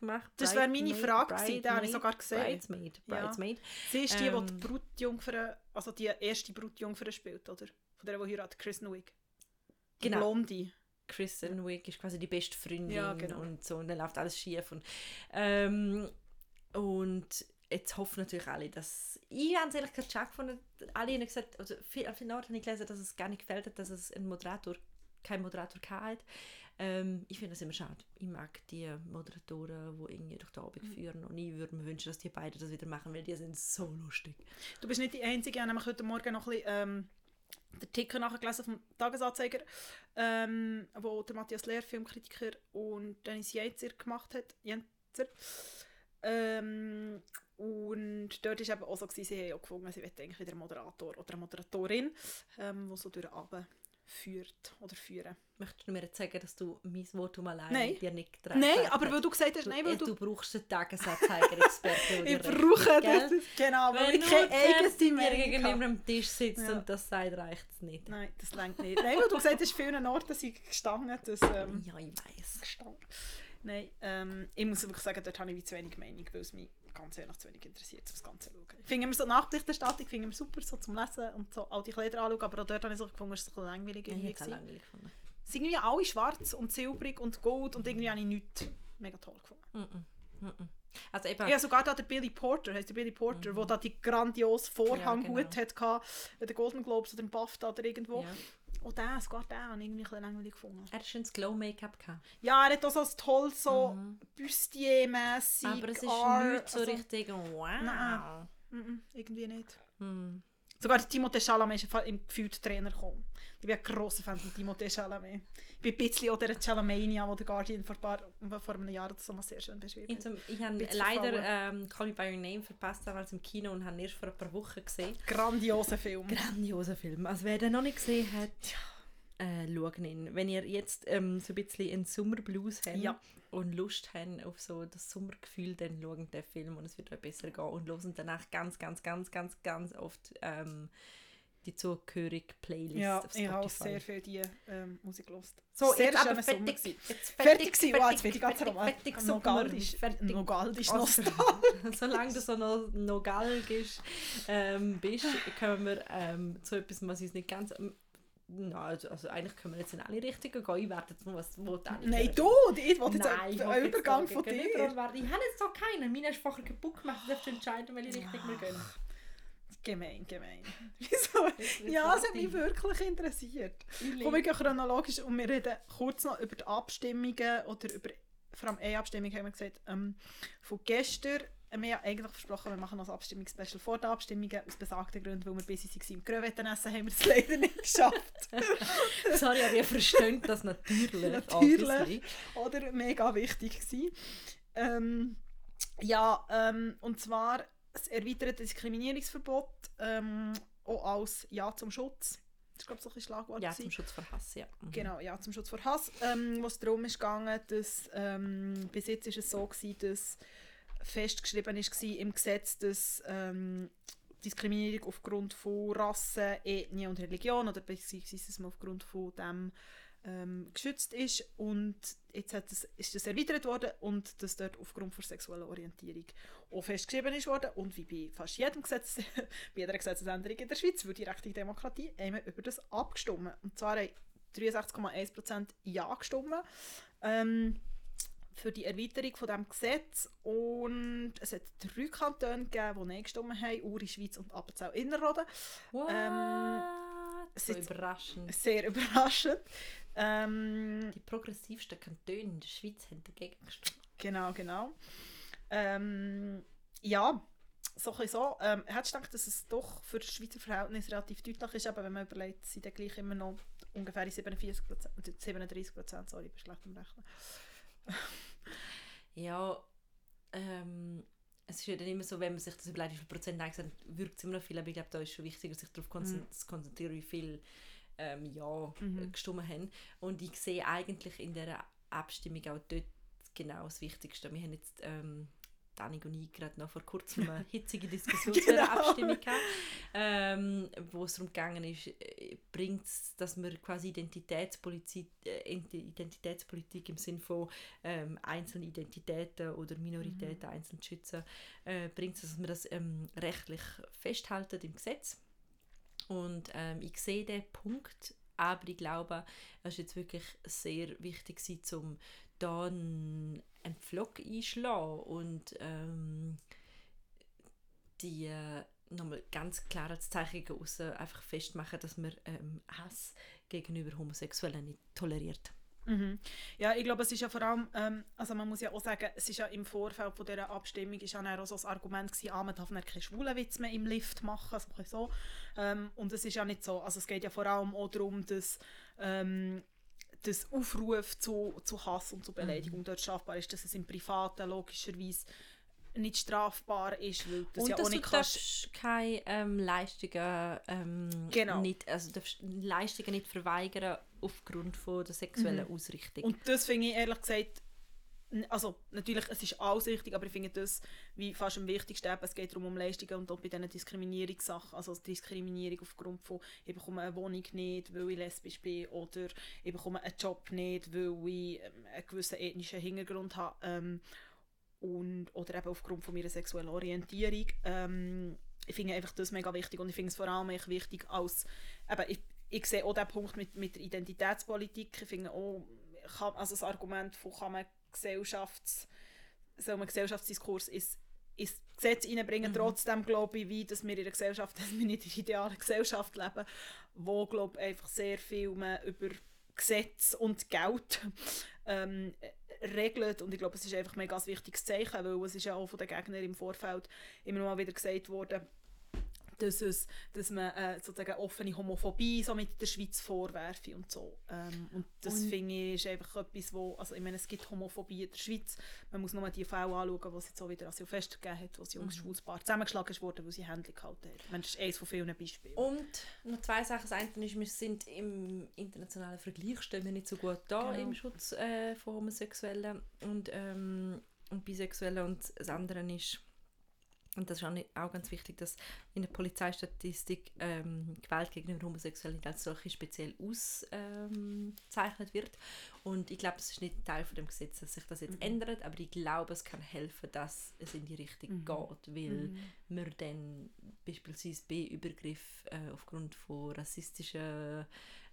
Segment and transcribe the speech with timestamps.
[0.00, 0.30] gemacht.
[0.38, 2.40] Das wäre meine Frage gewesen, den habe ich sogar gesehen.
[2.44, 3.20] Bridesmaid, Ja.
[3.20, 3.60] Bridesmaid.
[3.90, 7.66] Sie ist die, die die Ähm, Brutjungfer, also die erste Brutjungfer spielt, oder?
[7.96, 9.12] Von der, die heiratet, Kristen Wiig.
[10.02, 10.18] Die Genau.
[10.32, 10.72] Blondie.
[11.06, 13.40] Kristen Wiig ist quasi die beste Freundin Ja, genau.
[13.42, 14.82] und so und dann läuft alles schief und
[15.32, 16.10] ähm,
[16.72, 20.58] und jetzt hoffen natürlich alle, dass ich habe es ehrlich gesagt schade gefunden,
[20.94, 23.66] alle haben gesagt, also viel, den Ort habe ich gelesen, dass es gar nicht gefällt
[23.66, 24.74] hat, dass es einen Moderator,
[25.22, 26.24] kein Moderator hat.
[26.78, 28.04] Ähm, ich finde das immer schade.
[28.16, 30.92] Ich mag die Moderatoren, die irgendwie durch den Abend Mhm.
[30.92, 33.56] führen und ich würde mir wünschen, dass die beiden das wieder machen, weil die sind
[33.56, 34.34] so lustig.
[34.80, 37.08] Du bist nicht die Einzige, ich habe nämlich heute Morgen noch ein bisschen ähm,
[37.82, 39.60] den Ticker nachgelesen vom Tagesanzeiger,
[40.16, 44.54] ähm, wo der Matthias Lehr, Filmkritiker, und Dennis Jenzer gemacht hat.
[44.62, 45.26] Jenzer.
[46.22, 47.22] Ähm,
[48.38, 50.52] und dort war eben auch so, gewesen, sie haben auch gefunden, sie wollen eigentlich wieder
[50.52, 52.10] einen Moderator oder eine Moderatorin,
[52.58, 53.66] ähm, die so durch den Abend
[54.04, 55.36] führt oder führen.
[55.58, 57.98] Möchtest du mir jetzt sagen, dass du mein Votum allein Nein.
[57.98, 58.92] dir nicht getragen Nein, hast?
[58.92, 60.14] aber weil du gesagt hast, nein, weil du, du...
[60.14, 62.24] du brauchst einen Tagesanzeiger-Experten.
[62.24, 66.28] der Ich brauche das, genau, weil ich nur keine eigene dir Meinung gegenüber am Tisch
[66.28, 66.72] sitzt Ja.
[66.78, 68.08] und das sagt, reicht es nicht.
[68.08, 69.02] Nein, das längt nicht.
[69.02, 71.40] Nein, weil du gesagt hast, vielen Orten sind gestanden, dass...
[71.42, 72.60] Ähm, Ja, ich weiß.
[72.62, 72.96] gestanden.
[73.62, 76.52] Nein, ähm, ich muss wirklich sagen, dort habe ich wie zu wenig Meinung, weil es
[76.52, 78.80] mich ganz ehrlich zu wenig interessiert, um das Ganze zu schauen.
[78.80, 81.92] Ich finde immer so Nachberichterstattung finde ich super, so zum Lesen und so all die
[81.92, 84.32] Kleider anschauen, aber auch dort habe ich so gefunden, es ist ein langweilig irgendwie.
[84.32, 84.50] gewesen.
[84.50, 85.12] langweilig gefunden.
[85.44, 89.16] Es sind irgendwie alle schwarz und silbrig und gold und irgendwie habe ich nichts mega
[89.18, 89.64] toll gefunden.
[89.72, 90.52] Mm -mm.
[90.52, 90.68] Mm
[91.12, 94.00] also eben, habe sogar da der Billy Porter, heißt der Billy Porter, wo da die
[94.00, 96.00] grandiose Vorhanghut Ja, genau.
[96.00, 98.22] hatte, den Golden Globes oder im BAFTA oder irgendwo.
[98.22, 98.28] ja.
[98.80, 100.84] Und der, sogar den habe ich irgendwie ein bisschen langweilig gefunden.
[100.90, 102.24] er hat schon das Glow-Make-up gehabt.
[102.40, 104.20] Ja, er hat auch so ein toll so Mhm.
[104.36, 105.68] Bustier-mässig.
[105.68, 107.68] Aber es ist R, nicht so also- richtig wow.
[107.82, 108.48] Nein.
[108.70, 109.78] Mhm, irgendwie nicht.
[109.98, 110.42] Hm.
[110.80, 113.24] Sogar Timothée Chalamet ist im gefühlt Trainer gekommen.
[113.60, 115.42] Ich bin ein grosser Fan von Timothée Chalamet.
[115.72, 118.20] Ich bin ein bisschen auch der Chalamania, die der Guardian vor, paar,
[118.60, 120.32] vor einem Jahr oder mal sehr schön beschrieben Ich, hat.
[120.46, 123.96] ich habe leider ähm, Call Me By Your Name verpasst, damals im Kino und habe
[123.96, 125.16] ihn erst vor ein paar Wochen gesehen.
[125.26, 126.28] Grandioser Film.
[126.28, 127.26] Grandioser Film.
[127.26, 128.50] Also wer den noch nicht gesehen hat,
[129.38, 130.34] äh, schauen ihn.
[130.34, 133.20] Wenn ihr jetzt ähm, so ein bisschen einen Sommerblues habt Ja.
[133.50, 137.20] und Lust habt auf so das Sommergefühl, dann schauen den Film und es wird euch
[137.20, 140.88] besser gehen und hören danach ganz, ganz, ganz, ganz, ganz oft ähm,
[141.66, 145.44] die zugehörige Playlist Ja, auf ich habe auch sehr viel die ähm, Musik gehört.
[145.72, 148.84] So, sehr jetzt aber fertig, jetzt Fertig gewesen, oh, jetzt bin ich ganz fertig, rom-
[148.84, 149.96] fertig, Nogaldisch.
[149.96, 150.30] fertig.
[150.30, 151.34] Nogaldisch nostalgisch.
[151.98, 153.98] Solange du so noch nostalgisch
[154.48, 155.26] ähm, bist,
[155.58, 157.72] können wir ähm, zu etwas, was uns nicht ganz...
[158.50, 160.76] Nein, also, also eigentlich können wir jetzt in alle Richtungen gehen.
[160.78, 161.58] Ich werde jetzt mal was...
[161.58, 162.50] Wo Nein, du!
[162.76, 164.64] Ich wollte jetzt Nein, einen Übergang von dir.
[164.64, 166.10] Ich habe jetzt doch keinen.
[166.10, 167.20] Meine ist vorher gebucht gemacht.
[167.26, 168.76] Du darfst entscheiden, welche Richtung wir gehen.
[169.84, 170.62] Gemein, gemein.
[170.98, 171.46] Wieso?
[171.86, 173.84] Ja, es hat mich wirklich interessiert.
[174.22, 178.10] Komm, wir gehen chronologisch und wir reden kurz noch über die Abstimmungen oder über,
[178.54, 180.16] vor allem eine Abstimmung haben wir gesagt, ähm,
[180.62, 181.42] von gestern.
[181.70, 184.50] Ähm, Wir haben eigentlich versprochen, wir machen noch ein Abstimmungsspecial vor der Abstimmung.
[184.66, 187.78] Aus besagten Gründen, weil wir busy waren im Gröwetten essen, haben wir es leider nicht
[187.78, 188.48] geschafft.
[189.34, 191.12] Sorry, aber ihr versteht das natürlich.
[191.32, 192.22] Natürlich.
[192.54, 194.10] Oder mega wichtig gewesen.
[194.74, 195.36] Ähm,
[196.00, 200.52] ja, ähm, und zwar das erweiterte Diskriminierungsverbot ähm,
[200.84, 202.38] auch als Ja zum Schutz.
[202.74, 203.62] Das ist, glaube ich, so ein Schlagwort.
[203.62, 204.66] Ja, zum Schutz vor Hass, ja.
[204.80, 204.92] Mhm.
[204.92, 206.12] Genau, ja, zum Schutz vor Hass.
[206.22, 210.38] Ähm, wo es darum ist gegangen, dass ähm, bis jetzt ist es so gewesen, dass
[211.02, 213.90] festgeschrieben ist im Gesetz, dass ähm,
[214.44, 219.72] Diskriminierung aufgrund von Rasse, Ethnie und Religion oder beziehungsweise aufgrund von dem
[220.24, 221.44] ähm, geschützt ist.
[221.56, 221.96] Und
[222.32, 226.24] jetzt hat es, ist das erweitert worden und dass dort aufgrund von sexueller Orientierung
[226.70, 227.70] auch festgeschrieben ist worden.
[227.74, 229.16] Und wie bei fast jedem Gesetz,
[229.74, 233.52] bei jeder Gesetzesänderung in der Schweiz, wird die rechte Demokratie einmal über das abgestimmt.
[233.62, 234.10] Und zwar haben
[234.56, 236.54] 63,1% Ja gestimmt.
[237.22, 237.80] Ähm,
[238.58, 243.82] für die Erweiterung von dem Gesetz und es hat drei Kantone gegeben, die Nein haben,
[243.82, 245.44] Uri, Schweiz und Appenzell Innerrhoden.
[245.92, 246.08] What?
[246.10, 246.82] Ähm,
[247.54, 248.54] so überraschend.
[248.54, 249.60] Sehr überraschend.
[250.16, 253.98] Ähm, Die progressivsten Kantone in der Schweiz haben dagegen gestimmt.
[254.18, 254.94] Genau, genau.
[255.70, 256.64] Ähm,
[257.02, 257.40] ja,
[257.94, 258.56] so ein so.
[258.60, 262.04] Ähm, hättest du gedacht, dass es doch für das Schweizer Verhältnis relativ deutlich ist, aber
[262.04, 263.56] wenn man überlegt, sind dann gleich immer noch
[263.94, 267.24] ungefähr die 47 Prozent, 37 Prozent, sorry, ich bin schlecht im Rechnen.
[269.38, 269.82] Ja,
[270.52, 271.24] ähm,
[271.66, 273.70] es ist ja dann immer so, wenn man sich das überlegt, wie viel Prozent Nein
[273.70, 276.08] gesagt wirkt es immer noch viel, aber ich glaube, da ist schon wichtiger, sich darauf
[276.08, 277.60] konzen zu konzentrieren, wie viel
[278.18, 279.30] ähm, Ja Mhm.
[279.32, 279.90] gestimmt haben.
[280.20, 283.04] Und ich sehe eigentlich in der Abstimmung auch dort
[283.54, 284.52] genau das Wichtigste.
[284.52, 285.48] Wir haben jetzt ähm,
[285.98, 289.00] Danik und ich gerade noch vor kurzem eine hitzige Diskussion zu der Genau.
[289.00, 289.60] Abstimmung gehabt,
[290.14, 297.08] ähm, wo es darum gegangen ist, äh, bringt es, dass wir quasi Identitätspolitik, äh, Identitätspolitik
[297.08, 297.68] im Sinn von
[298.04, 301.44] ähm, einzelne Identitäten oder Minoritäten einzeln zu schützen,
[301.84, 303.82] äh, bringt es, dass wir das ähm, rechtlich
[304.12, 305.40] festhalten im Gesetz.
[306.28, 309.44] Und ähm, ich sehe den Punkt, aber ich glaube,
[309.82, 311.60] es ist jetzt wirklich sehr wichtig,
[311.92, 312.18] um
[312.58, 313.62] da einen,
[314.00, 316.58] Pflock einschlagen und ähm,
[318.20, 323.34] die äh, nochmal ganz klar als Zeichen raus einfach festmachen, dass man ähm, Hass
[323.68, 325.72] gegenüber Homosexuellen nicht toleriert.
[326.08, 326.38] Mhm.
[326.78, 329.28] Ja, ich glaube, es ist ja vor allem, ähm, also man muss ja auch sagen,
[329.36, 332.32] es ist ja im Vorfeld von dieser Abstimmung ist ja dann auch so das Argument
[332.32, 334.86] gewesen, ah, man darf dann keinen Schwulenwitz mehr im Lift machen, so.
[334.88, 335.30] ein bisschen so.
[335.76, 338.44] Ähm, und es ist ja nicht so, also es geht ja vor allem auch darum,
[338.46, 338.78] dass
[339.18, 339.82] ähm,
[340.42, 344.68] das Aufruf zu, zu Hass und zu Beleidigung dort strafbar ist, dass es im Privaten
[344.68, 345.46] logischerweise
[346.14, 348.56] nicht strafbar ist, weil das und ja dass auch du nicht kannst...
[348.56, 351.80] darfst keine ähm, Leistungen, ähm, Genau.
[351.80, 356.44] nicht, also du darfst Leistungen nicht verweigern aufgrund von der sexuellen Ausrichtung.
[356.44, 357.82] Und das finde ich ehrlich gesagt,
[358.68, 361.02] also natürlich, es ist alles richtig, aber ich finde das
[361.36, 365.14] wie fast am wichtigsten, es geht darum um Leistungen und auch bei diesen Diskriminierungssachen, also
[365.14, 369.48] Diskriminierung aufgrund von, ich bekomme eine Wohnung nicht, weil ich lesbisch bin oder
[369.84, 374.20] ich bekomme einen Job nicht, weil ich ähm, einen gewissen ethnischen Hintergrund habe ähm,
[375.00, 377.66] und, oder eben aufgrund von meiner sexuellen Orientierung.
[377.84, 381.28] Ähm, ich finde einfach das mega wichtig und ich finde es vor allem echt wichtig
[381.28, 381.66] als,
[382.10, 385.86] eben, ich, ich sehe auch den Punkt mit, mit der Identitätspolitik, ich finde auch,
[386.38, 389.08] kann, also das Argument von kann man Gesellschafts,
[389.76, 391.18] soll man Gesellschaftsdiskurs ins,
[391.56, 395.24] ins Gesetz reinbringen, trotzdem glaube ich, wie, dass wir in einer Gesellschaft, dass wir nicht
[395.24, 396.64] in einer idealen Gesellschaft leben,
[397.14, 399.28] wo glaube ich, einfach sehr viel mehr über
[399.74, 401.20] Gesetz und Geld
[401.86, 402.34] ähm,
[402.82, 403.42] regelt.
[403.42, 405.86] Und ich glaube, es ist einfach ein mega wichtiges Zeichen, weil es ist ja auch
[405.86, 407.08] von den Gegnern im Vorfeld
[407.44, 408.66] immer mal wieder gesagt worden,
[409.58, 414.38] dass, es, dass man äh, sozusagen offene Homophobie so mit der Schweiz vorwerfe und so.
[414.48, 417.70] Ähm, und das Und- finde ich ist einfach etwas, wo, also ich meine, es gibt
[417.70, 418.76] Homophobie in der Schweiz,
[419.10, 421.78] man muss nur die Fälle anschauen, die es jetzt auch wieder an Silvester gegeben hat,
[421.78, 424.44] wo ein junges schwules Paar zusammengeschlagen wurde, weil sie Händchen gehalten hat.
[424.44, 425.74] Ich meine, das ist eines von vielen Beispielen.
[425.74, 426.06] Und
[426.44, 427.02] noch zwei Sachen.
[427.08, 431.08] Das eine ist, wir sind im internationalen Vergleich stehen wir nicht so gut da Genau.
[431.08, 435.24] im Schutz äh, von Homosexuellen und, ähm, und Bisexuellen.
[435.24, 436.40] Und das andere ist,
[437.38, 438.76] und das ist auch, ganz wichtig, dass
[439.14, 445.56] in der Polizeistatistik ähm, Gewalt gegenüber Homosexuellen als solche speziell ausgezeichnet wird.
[446.04, 448.82] Und ich glaube, das ist nicht Teil von dem Gesetz, dass sich das jetzt ändert,
[448.82, 452.50] aber ich glaube, es kann helfen, dass es in die Richtung geht, weil
[452.88, 453.70] wir dann
[454.04, 457.86] beispielsweise bei Übergriff äh, aufgrund von rassistischen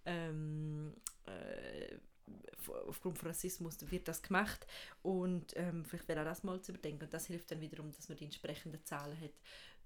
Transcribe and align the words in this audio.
ähm, 0.06 0.94
äh, 1.26 1.96
f- 2.58 2.85
aufgrund 2.96 3.20
von 3.20 3.28
Rassismus 3.28 3.78
wird 3.92 4.08
das 4.08 4.22
gemacht. 4.22 4.66
Und 5.02 5.56
ähm, 5.56 5.86
vielleicht 5.86 6.08
wäre 6.08 6.22
auch 6.22 6.26
das 6.26 6.44
mal 6.44 6.62
zu 6.62 6.72
überdenken. 6.72 7.04
Und 7.04 7.14
das 7.14 7.28
hilft 7.28 7.52
dann 7.52 7.62
wiederum, 7.62 7.92
dass 7.92 8.10
man 8.10 8.18
die 8.18 8.26
entsprechenden 8.26 8.84
Zahlen 8.86 9.20
hat, 9.20 9.34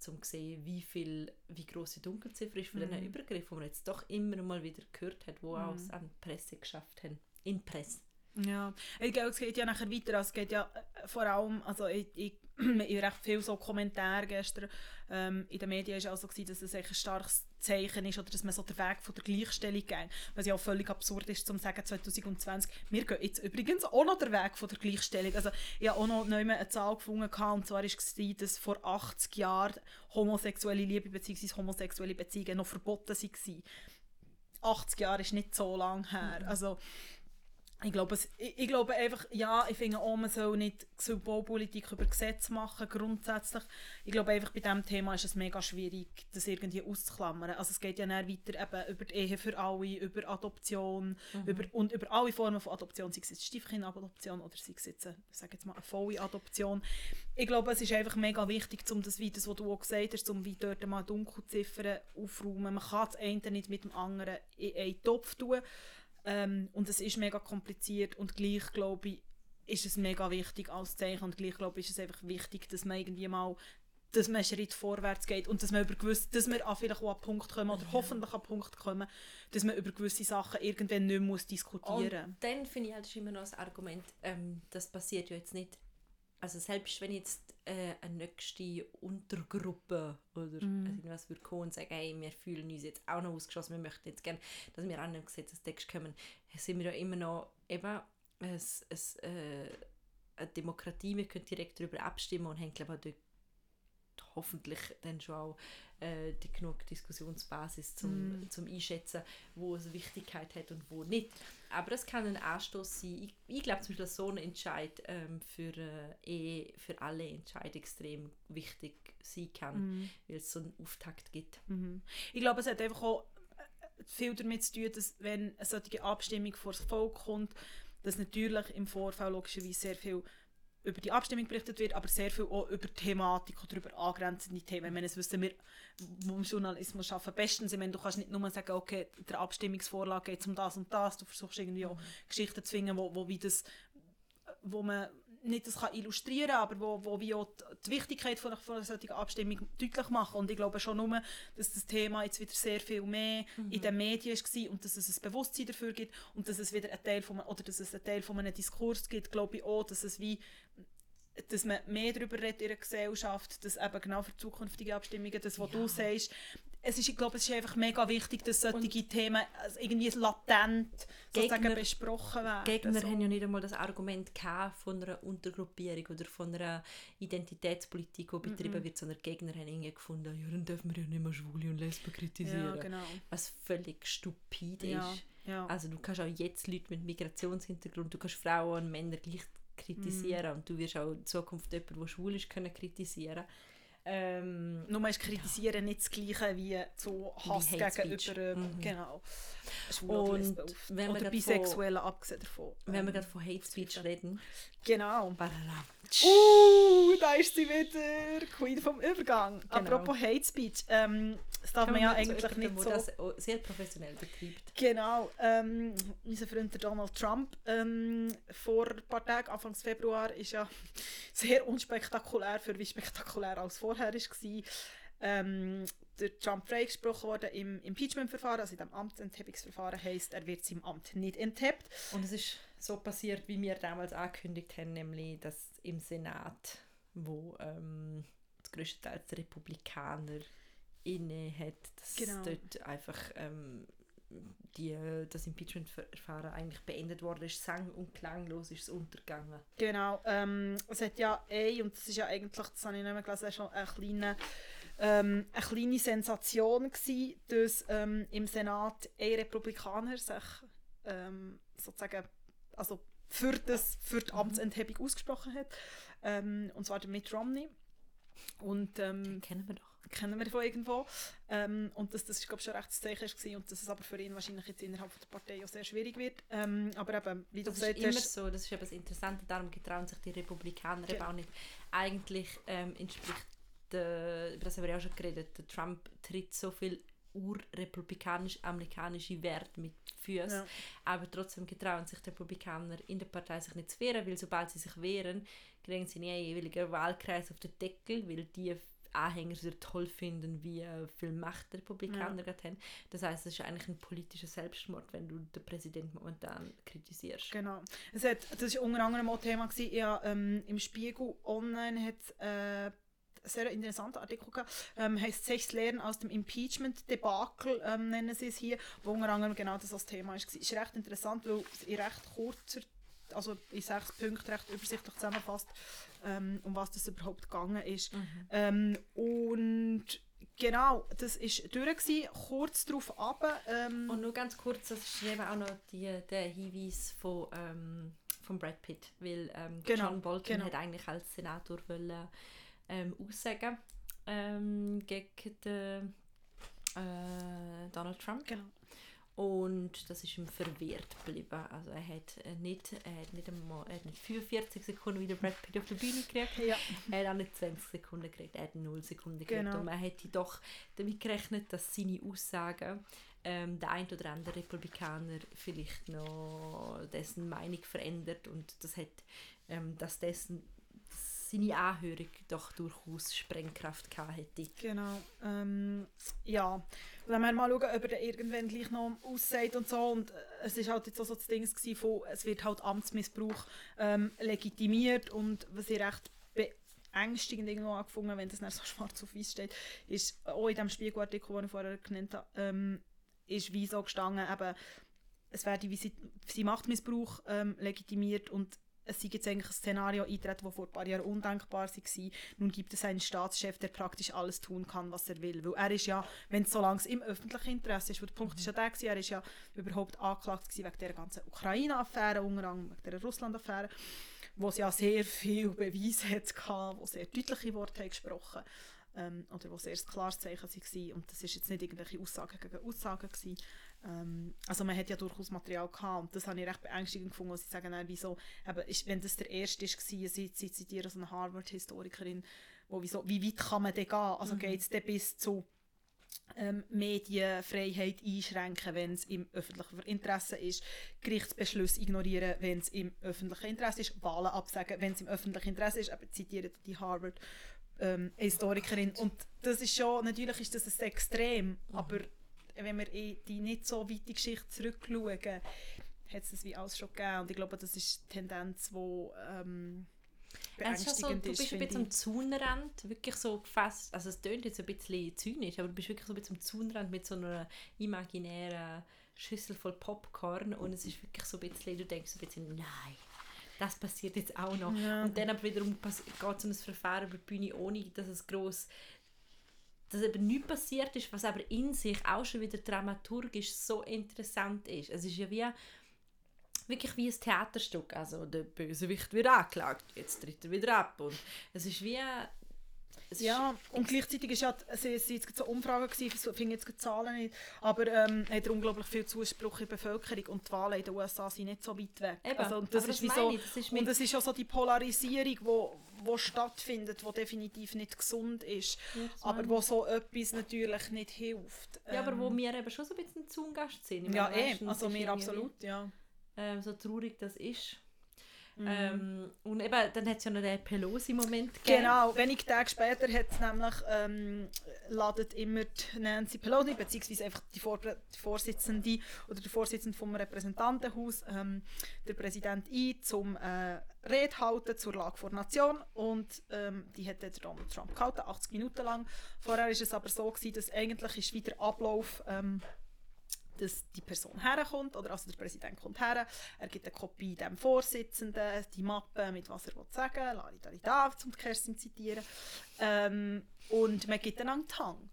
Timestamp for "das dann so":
388.50-388.84